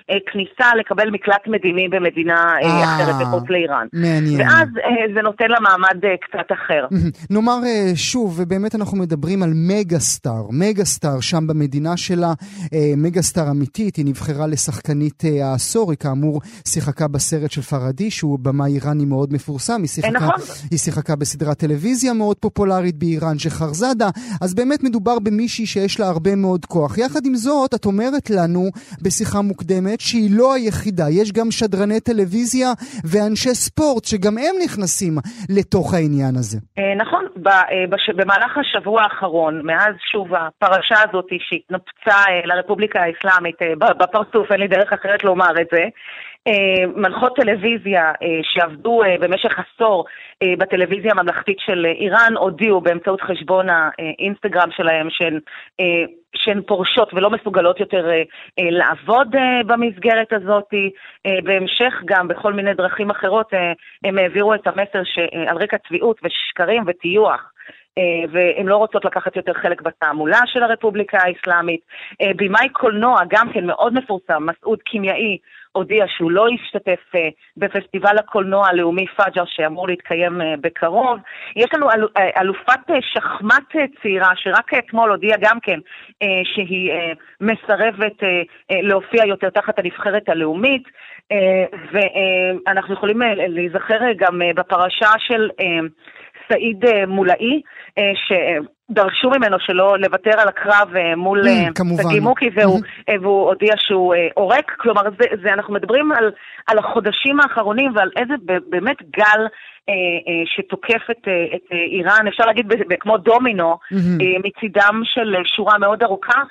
[0.10, 3.88] אה, כניסה לקבל מקלט מדיני במדינה אה, אה, אחרת מחוץ לאיראן.
[3.94, 4.42] מעניין.
[4.42, 6.88] ואז אה, זה נותן לה מעמד אה, קצת אחר.
[7.30, 12.34] נאמר אה, שוב, ובאמת אנחנו מדברים על מגה סטאר, מגה סטאר שם במדינה שלה,
[12.74, 18.12] אה, מגה סטאר אמיתית, היא נבחרה לשחקנית אה, העשור, היא כאמור שיחקה בסרט של פרדי,
[18.12, 20.36] שהוא במה איראני מאוד מפורסם, היא שיחקה, נכון.
[20.72, 24.10] היא שיחקה בסדרת טלוויזיה מאוד פופולרית באיראן, שחרזאדה,
[24.42, 26.98] אז באמת מדובר במישהי שיש לה הרבה מאוד כוח.
[26.98, 28.70] יחד עם זאת, את אומרת לנו
[29.02, 32.70] בשיחה מוקדמת שהיא לא היחידה, יש גם שדרני טלוויזיה
[33.04, 35.18] ואנשי ספורט שגם הם נכנסים
[35.50, 36.58] לתוך העניין הזה.
[36.78, 37.26] אה, נכון,
[38.18, 44.68] במהלך השבוע האחרון, מאז שוב הפרשה הזאת שהתנפצה אה, לרפובליקה האסלאמית אה, בפרצוף, אין לי
[44.68, 45.86] דרך אחרת לומר את זה.
[46.48, 48.12] אה, מנחות טלוויזיה
[48.42, 50.06] שעבדו במשך עשור
[50.44, 55.40] בטלוויזיה הממלכתית של איראן הודיעו באמצעות חשבון האינסטגרם שלהם שהן,
[56.36, 58.10] שהן פורשות ולא מסוגלות יותר
[58.60, 59.36] לעבוד
[59.66, 60.70] במסגרת הזאת.
[61.44, 63.54] בהמשך גם בכל מיני דרכים אחרות
[64.04, 67.53] הם העבירו את המסר שעל רקע צביעות ושקרים וטיוח
[68.32, 71.82] והן לא רוצות לקחת יותר חלק בתעמולה של הרפובליקה האסלאמית.
[72.22, 75.38] אה, במאי קולנוע, גם כן מאוד מפורסם, מסעוד קימייאי,
[75.72, 81.20] הודיע שהוא לא ישתתף אה, בפסטיבל הקולנוע הלאומי פאג'ר שאמור להתקיים בקרוב.
[81.56, 85.80] יש לנו אל, אלופת שחמט צעירה שרק אתמול הודיעה גם כן
[86.44, 86.92] שהיא
[87.42, 88.24] מסרבת
[88.72, 90.84] להופיע יותר תחת הנבחרת הלאומית.
[91.92, 95.50] ואנחנו יכולים להיזכר גם בפרשה של
[96.50, 97.62] סעיד מולאי,
[97.98, 102.80] אה, שדרשו ממנו שלא לוותר על הקרב אה, מול סגי אה, מוקי, והוא,
[103.22, 104.72] והוא הודיע שהוא עורק.
[104.78, 106.32] כלומר, זה, זה, אנחנו מדברים על,
[106.68, 108.34] על החודשים האחרונים ועל איזה
[108.70, 109.48] באמת גל אה,
[109.83, 109.83] אה,
[110.46, 112.66] שתוקף את, אה, את איראן, אפשר להגיד
[113.00, 114.24] כמו דומינו, mm-hmm.
[114.44, 116.42] מצידם של שורה מאוד ארוכה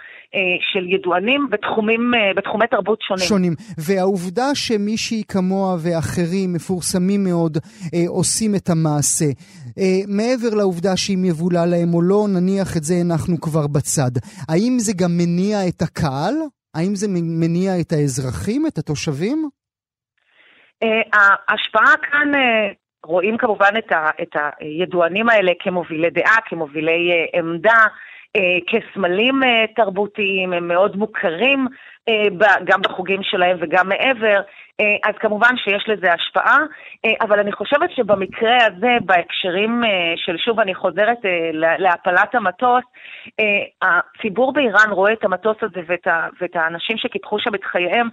[0.73, 3.25] של ידוענים בתחומים, בתחומי תרבות שונים.
[3.27, 3.53] שונים.
[3.79, 7.59] והעובדה שמישהי כמוה ואחרים מפורסמים מאוד
[8.09, 9.25] עושים את המעשה,
[10.09, 14.11] מעבר לעובדה שאם יבולע להם או לא, נניח את זה אנחנו כבר בצד.
[14.49, 16.35] האם זה גם מניע את הקהל?
[16.75, 17.07] האם זה
[17.41, 19.49] מניע את האזרחים, את התושבים?
[21.13, 22.29] ההשפעה כאן
[23.07, 27.87] רואים כמובן את, ה, את הידוענים האלה כמובילי דעה, כמובילי אה, עמדה,
[28.37, 31.67] אה, כסמלים אה, תרבותיים, הם מאוד מוכרים
[32.65, 34.41] גם בחוגים שלהם וגם מעבר.
[34.81, 36.59] אה, אז כמובן שיש לזה השפעה,
[37.05, 41.19] אה, אבל אני חושבת שבמקרה הזה, בהקשרים אה, של, שוב, אני חוזרת
[41.79, 42.85] להפלת המטוס,
[43.83, 48.09] הציבור באיראן רואה את המטוס הזה ואת, ה, ואת האנשים שקיפחו שם את חייהם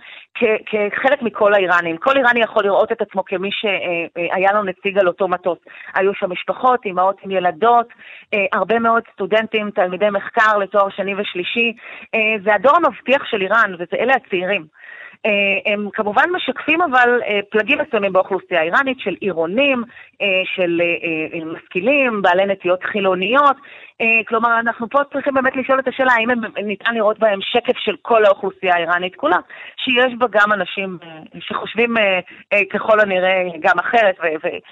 [0.65, 1.97] כחלק מכל האיראנים.
[1.97, 5.57] כל איראני יכול לראות את עצמו כמי שהיה לו נציג על אותו מטוס.
[5.95, 7.87] היו שם משפחות, אימהות עם ילדות,
[8.53, 11.73] הרבה מאוד סטודנטים, תלמידי מחקר לתואר שני ושלישי.
[12.43, 14.65] זה הדור המבטיח של איראן, ואלה הצעירים.
[15.25, 19.83] אה, הם כמובן משקפים אבל אה, פלגים מסוימים באוכלוסייה האיראנית של עירונים,
[20.21, 20.81] אה, של
[21.45, 23.55] משכילים, בעלי נטיות חילוניות,
[24.27, 26.29] כלומר, אנחנו פה צריכים באמת לשאול את השאלה האם
[26.67, 29.37] ניתן לראות בהם שקף של כל האוכלוסייה האיראנית כולה,
[29.77, 31.95] שיש בה גם אנשים אה, שחושבים
[32.73, 34.15] ככל הנראה גם אחרת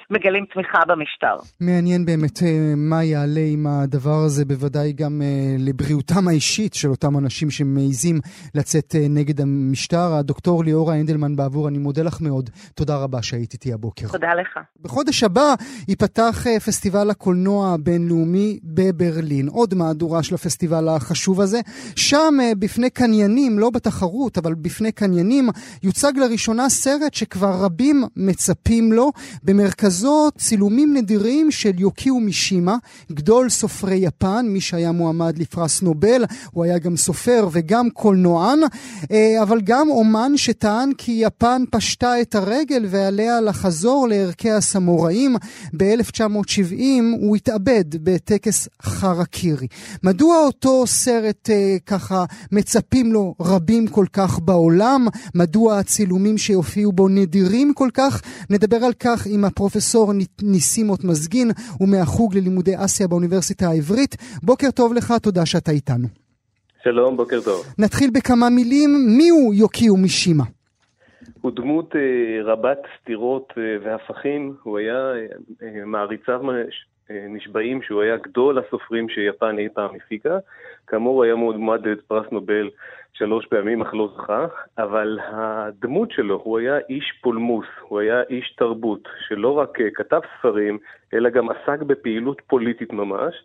[0.10, 1.36] ומגלים תמיכה במשטר.
[1.62, 2.40] מעניין באמת
[2.78, 5.22] מה יעלה עם הדבר הזה, בוודאי גם
[5.60, 8.16] לבריאותם האישית של אותם אנשים שמעיזים
[8.56, 10.14] לצאת נגד המשטר.
[10.20, 12.50] הדוקטור ליאורה הנדלמן בעבור, אני מודה לך מאוד.
[12.76, 14.08] תודה רבה שהיית איתי הבוקר.
[14.08, 14.60] תודה לך.
[14.82, 15.54] בחודש הבא
[15.88, 18.60] ייפתח פסטיבל הקולנוע הבינלאומי
[19.18, 19.48] בברלין.
[19.48, 21.62] עוד מהדורה של הפסטיבל החשוב הזה.
[21.96, 25.50] שם אה, בפני קניינים, לא בתחרות, אבל בפני קניינים,
[25.84, 29.12] יוצג לראשונה סרט שכבר רבים מצפים לו.
[29.44, 32.76] במרכזו צילומים נדירים של יוקיו מישימה,
[33.12, 38.60] גדול סופרי יפן, מי שהיה מועמד לפרס נובל, הוא היה גם סופר וגם קולנוען,
[39.12, 45.36] אה, אבל גם אומן שטען כי יפן פשטה את הרגל ועליה לחזור לערכי הסמוראים.
[45.78, 46.82] ב-1970
[47.20, 48.68] הוא התאבד בטקס
[49.16, 49.68] חרקירי.
[50.04, 55.02] מדוע אותו סרט אה, ככה מצפים לו רבים כל כך בעולם?
[55.36, 58.22] מדוע הצילומים שיופיעו בו נדירים כל כך?
[58.50, 64.16] נדבר על כך עם הפרופסור ניסימות מזגין, הוא מהחוג ללימודי אסיה באוניברסיטה העברית.
[64.44, 66.08] בוקר טוב לך, תודה שאתה איתנו.
[66.84, 67.66] שלום, בוקר טוב.
[67.78, 68.90] נתחיל בכמה מילים.
[69.18, 70.44] מי הוא יוקיו מישימה?
[71.42, 75.12] הוא דמות אה, רבת סתירות אה, והפכים, הוא היה
[75.64, 76.42] אה, מעריציו
[77.10, 80.38] נשבעים שהוא היה גדול הסופרים שיפן אי פעם הפיקה.
[80.88, 82.70] כאמור, היה מועמד לפרס נובל
[83.14, 84.46] שלוש פעמים, אך לא זכה,
[84.78, 90.78] אבל הדמות שלו, הוא היה איש פולמוס, הוא היה איש תרבות, שלא רק כתב ספרים,
[91.14, 93.36] אלא גם עסק בפעילות פוליטית ממש.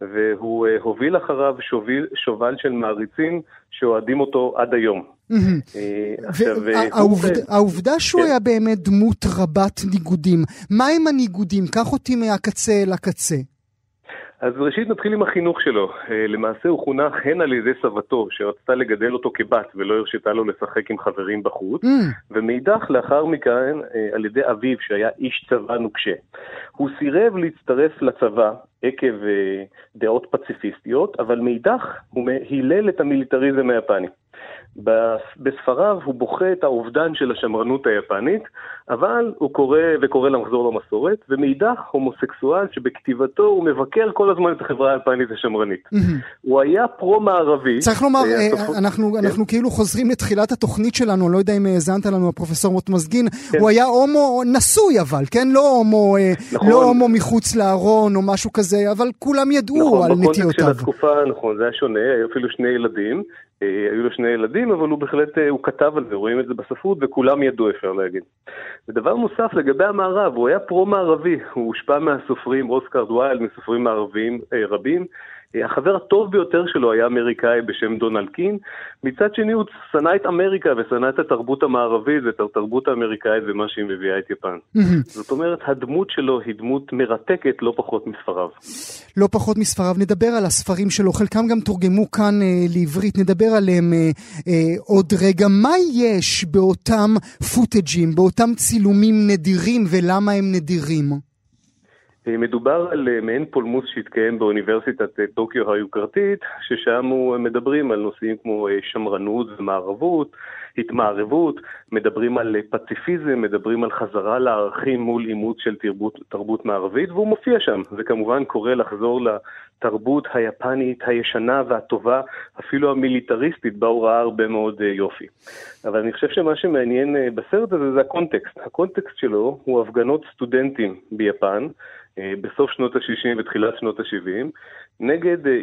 [0.00, 5.04] והוא הוביל אחריו שוביל, שובל של מעריצים שאוהדים אותו עד היום.
[5.76, 6.14] אה,
[7.48, 8.28] העובדה שהוא כן.
[8.28, 11.66] היה באמת דמות רבת ניגודים, מה הם הניגודים?
[11.66, 13.36] קח אותי מהקצה אל הקצה.
[14.40, 15.92] אז ראשית נתחיל עם החינוך שלו.
[16.10, 20.44] אה, למעשה הוא חונך הן על ידי סבתו, שרצתה לגדל אותו כבת ולא הרשתה לו
[20.44, 21.86] לשחק עם חברים בחוץ, mm.
[22.30, 26.14] ומאידך לאחר מכן אה, על ידי אביו, שהיה איש צבא נוקשה.
[26.76, 29.14] הוא סירב להצטרף לצבא עקב
[29.96, 34.08] דעות פציפיסטיות, אבל מאידך הוא הילל את המיליטריזם היפני.
[35.36, 38.42] בספריו הוא בוכה את האובדן של השמרנות היפנית,
[38.90, 44.92] אבל הוא קורא וקורא לחזור למסורת, ומאידך הומוסקסואל שבכתיבתו הוא מבקר כל הזמן את החברה
[44.92, 45.88] היפנית השמרנית.
[46.42, 47.78] הוא היה פרו-מערבי.
[47.78, 49.24] צריך לומר, אה, אה, אנחנו, כן?
[49.24, 53.58] אנחנו כאילו חוזרים לתחילת התוכנית שלנו, לא יודע אם האזנת לנו, הפרופסור מוטמזגין, כן.
[53.58, 55.48] הוא היה הומו נשוי אבל, כן?
[55.50, 56.68] לא הומו, אה, נכון.
[56.70, 60.30] לא הומו מחוץ לארון או משהו כזה, אבל כולם ידעו נכון, על נטיותיו.
[60.30, 63.22] נכון, בקונטקסט של התקופה, נכון, זה היה שונה, היו אפילו שני ילדים.
[63.62, 66.46] אה, היו לו שני ילדים, אבל הוא בהחלט, אה, הוא כתב על זה, רואים את
[66.46, 68.22] זה בספרות, וכולם ידעו, אפשר להגיד.
[68.88, 74.66] ודבר נוסף, לגבי המערב, הוא היה פרו-מערבי, הוא הושפע מהסופרים, אוסקרד וויילד, מסופרים מערביים אה,
[74.66, 75.06] רבים,
[75.64, 78.58] החבר הטוב ביותר שלו היה אמריקאי בשם דונלד קין.
[79.04, 83.84] מצד שני הוא שנא את אמריקה ושנא את התרבות המערבית ואת התרבות האמריקאית ומה שהיא
[83.84, 84.58] מביאה את יפן.
[85.04, 88.48] זאת אומרת, הדמות שלו היא דמות מרתקת לא פחות מספריו.
[89.16, 89.94] לא פחות מספריו.
[89.98, 94.10] נדבר על הספרים שלו, חלקם גם תורגמו כאן אה, לעברית, נדבר עליהם אה,
[94.48, 95.46] אה, עוד רגע.
[95.48, 97.10] מה יש באותם
[97.54, 101.35] פוטג'ים, באותם צילומים נדירים ולמה הם נדירים?
[102.28, 108.36] אה, מדובר על אה, מעין פולמוס שהתקיים באוניברסיטת אה, טוקיו היוקרתית, ששם מדברים על נושאים
[108.42, 110.36] כמו שמרנות ומערבות,
[110.78, 111.60] התמערבות,
[111.92, 117.60] מדברים על פציפיזם, מדברים על חזרה לערכים מול אימוץ של תרבות, תרבות מערבית, והוא מופיע
[117.60, 117.82] שם.
[117.96, 122.20] זה כמובן קורא לחזור לתרבות היפנית הישנה והטובה,
[122.60, 125.26] אפילו המיליטריסטית, בה הוא ראה הרבה מאוד יופי.
[125.84, 128.58] אבל אני חושב שמה שמעניין בסרט הזה זה הקונטקסט.
[128.66, 131.66] הקונטקסט שלו הוא הפגנות סטודנטים ביפן.
[132.18, 134.46] אה, בסוף שנות ה-60 ותחילת שנות ה-70,
[135.00, 135.58] נגד אה,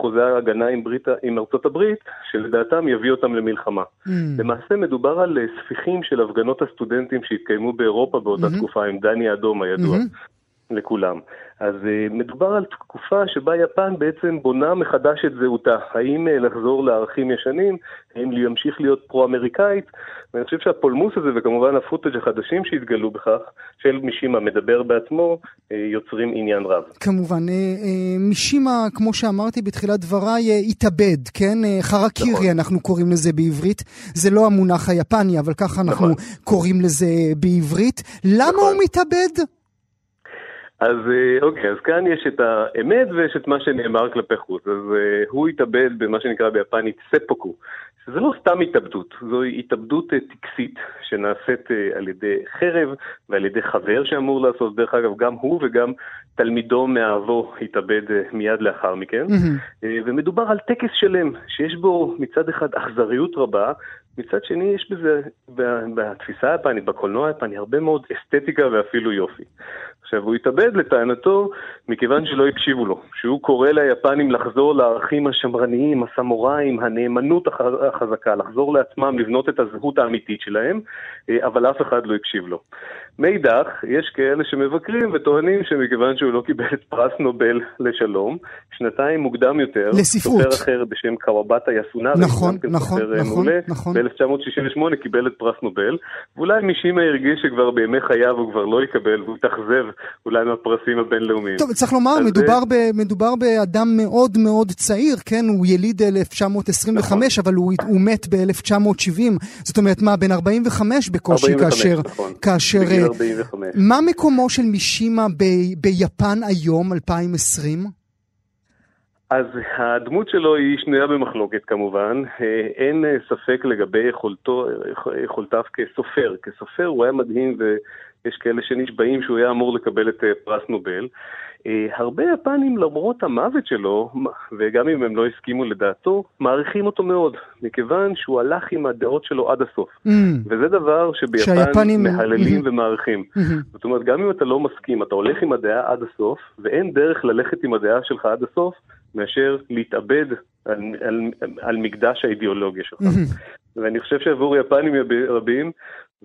[0.00, 1.98] חוזה ההגנה עם, ברית, עם ארצות הברית,
[2.30, 3.82] שלדעתם יביא אותם למלחמה.
[3.82, 4.10] Mm.
[4.38, 8.58] למעשה מדובר על אה, ספיחים של הפגנות הסטודנטים שהתקיימו באירופה באותה mm-hmm.
[8.58, 9.96] תקופה עם דני האדום הידוע.
[9.96, 10.32] Mm-hmm.
[10.74, 11.20] לכולם.
[11.60, 15.76] אז uh, מדובר על תקופה שבה יפן בעצם בונה מחדש את זהותה.
[15.94, 17.76] האם uh, לחזור לערכים ישנים,
[18.16, 19.84] האם להמשיך להיות פרו-אמריקאית,
[20.34, 23.40] ואני חושב שהפולמוס הזה, וכמובן הפוטאג' החדשים שהתגלו בכך,
[23.82, 26.82] של מישימה מדבר בעצמו, uh, יוצרים עניין רב.
[27.00, 27.42] כמובן.
[28.18, 31.58] מישימה, כמו שאמרתי בתחילת דבריי, התאבד, כן?
[31.80, 32.58] חרקירי נכון.
[32.58, 33.82] אנחנו קוראים לזה בעברית.
[34.14, 36.24] זה לא המונח היפני, אבל ככה אנחנו נכון.
[36.44, 37.06] קוראים לזה
[37.36, 38.02] בעברית.
[38.24, 38.74] למה נכון.
[38.74, 39.52] הוא מתאבד?
[40.82, 44.66] אז אה, אוקיי, אז כאן יש את האמת ויש את מה שנאמר כלפי חוץ.
[44.66, 47.54] אז uh, הוא התאבד במה שנקרא ביפנית ספוקו,
[48.04, 52.88] שזה לא סתם התאבדות, זו התאבדות uh, טקסית, שנעשית אה, על ידי חרב
[53.28, 55.92] ועל ידי חבר שאמור לעשות, דרך אגב, גם הוא וגם
[56.34, 59.26] תלמידו מאהבו התאבד אה, מיד לאחר מכן.
[59.26, 59.86] Mm-hmm.
[60.04, 63.72] ומדובר על טקס שלם, שיש בו מצד אחד אכזריות רבה,
[64.18, 65.20] מצד שני יש בזה,
[65.94, 69.44] בתפיסה היפנית, בקולנוע היפני, הרבה מאוד אסתטיקה ואפילו יופי.
[70.12, 71.50] עכשיו, הוא התאבד לטענתו
[71.88, 77.48] מכיוון שלא הקשיבו לו, שהוא קורא ליפנים לחזור לערכים השמרניים, הסמוראים, הנאמנות
[77.94, 80.80] החזקה, לחזור לעצמם, לבנות את הזהות האמיתית שלהם,
[81.30, 82.60] אה, אבל אף אחד לא הקשיב לו.
[83.18, 88.38] מאידך, יש כאלה שמבקרים וטוענים שמכיוון שהוא לא קיבל את פרס נובל לשלום,
[88.72, 90.42] שנתיים מוקדם יותר, לספרות.
[90.42, 93.94] סופר אחר בשם קוואבטה יסונארי, נכון, נכון, אה, נכון, נכון.
[93.94, 95.96] ב-1968 קיבל את פרס נובל,
[96.36, 99.86] ואולי מישימה הרגיש שכבר בימי חייו הוא כבר לא יקבל, והוא התאכזב
[100.26, 101.56] אולי מהפרסים הבינלאומיים.
[101.58, 105.44] טוב, צריך לומר, מדובר, ב, מדובר באדם מאוד מאוד צעיר, כן?
[105.48, 107.44] הוא יליד 1925, נכון.
[107.44, 109.44] אבל הוא, הוא מת ב-1970.
[109.64, 112.00] זאת אומרת, מה, בן 45 בקושי 45, כאשר...
[112.04, 112.32] נכון.
[112.42, 112.80] כאשר...
[112.80, 113.68] בגיל 45.
[113.74, 115.44] מה מקומו של מישימה ב,
[115.80, 118.02] ביפן היום, 2020?
[119.32, 119.46] אז
[119.78, 122.22] הדמות שלו היא שנויה במחלוקת כמובן,
[122.76, 124.66] אין ספק לגבי יכולתו,
[125.24, 126.34] יכולתיו כסופר.
[126.42, 127.58] כסופר הוא היה מדהים
[128.24, 131.08] ויש כאלה שנשבעים שהוא היה אמור לקבל את פרס נובל.
[131.96, 134.10] הרבה יפנים למרות המוות שלו,
[134.58, 139.50] וגם אם הם לא הסכימו לדעתו, מעריכים אותו מאוד, מכיוון שהוא הלך עם הדעות שלו
[139.50, 139.88] עד הסוף.
[140.06, 140.10] Mm.
[140.46, 142.02] וזה דבר שביפן שהיפנים...
[142.02, 142.68] מהללים mm-hmm.
[142.68, 143.24] ומעריכים.
[143.36, 143.40] Mm-hmm.
[143.72, 147.24] זאת אומרת, גם אם אתה לא מסכים, אתה הולך עם הדעה עד הסוף, ואין דרך
[147.24, 148.74] ללכת עם הדעה שלך עד הסוף,
[149.14, 150.26] מאשר להתאבד
[150.64, 153.00] על, על, על מקדש האידיאולוגיה שלך.
[153.76, 154.94] ואני חושב שעבור יפנים
[155.28, 155.72] רבים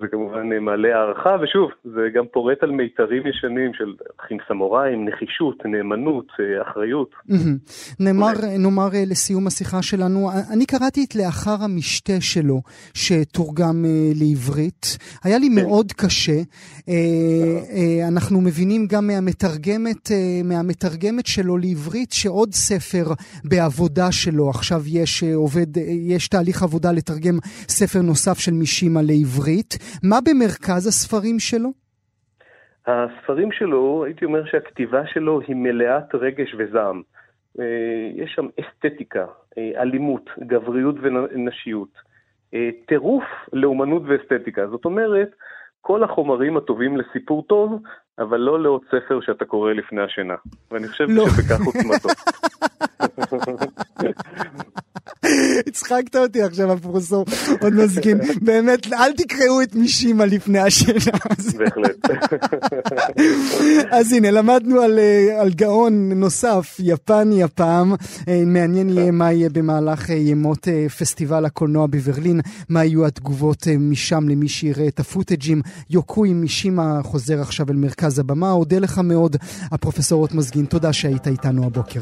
[0.02, 5.66] זה כמובן מעלה הערכה, ושוב, זה גם פורט על מיתרים ישנים של אחים סמוראים, נחישות,
[5.66, 6.28] נאמנות,
[6.62, 7.10] אחריות.
[8.00, 12.62] נאמר, נאמר לסיום השיחה שלנו, אני קראתי את לאחר המשתה שלו,
[12.94, 13.86] שתורגם
[14.16, 14.98] לעברית.
[15.24, 15.56] היה לי כן.
[15.56, 16.42] מאוד קשה.
[18.08, 20.12] אנחנו מבינים גם מהמתרגמת,
[20.44, 25.78] מהמתרגמת שלו לעברית, שעוד ספר בעבודה שלו, עכשיו יש עובד,
[26.08, 29.78] יש תהליך עבודה לתרגם ספר נוסף של מישימה לעברית.
[30.04, 31.70] מה במרכז הספרים שלו?
[32.88, 37.02] הספרים שלו, הייתי אומר שהכתיבה שלו היא מלאת רגש וזעם.
[37.60, 39.26] אה, יש שם אסתטיקה,
[39.58, 41.90] אה, אלימות, גבריות ונשיות,
[42.54, 43.24] אה, טירוף
[43.54, 44.68] לאומנות ואסתטיקה.
[44.68, 45.30] זאת אומרת,
[45.82, 47.82] כל החומרים הטובים לסיפור טוב,
[48.20, 50.36] אבל לא לעוד ספר שאתה קורא לפני השינה.
[50.72, 51.26] ואני חושב לא.
[51.30, 52.10] שבכך עוצמתו.
[55.68, 57.26] הצחקת אותי עכשיו, הפרופסור
[57.62, 58.20] עוד מזכין.
[58.42, 61.00] באמת, אל תקראו את מישימה לפני השינה.
[61.58, 62.10] בהחלט.
[63.92, 67.96] אז הנה, למדנו על, אה, על גאון נוסף, יפני הפעם.
[68.28, 70.68] אה, מעניין יהיה מה יהיה במהלך אה, ימות
[71.00, 75.62] פסטיבל הקולנוע בברלין, מה יהיו התגובות משם למי שיראה את הפוטג'ים.
[75.90, 78.52] יוקוי מישימה חוזר עכשיו אל מרכז הבמה.
[78.52, 79.36] אודה לך מאוד,
[79.72, 80.66] הפרופסור אות מזגין.
[80.66, 82.02] תודה שהיית איתנו הבוקר.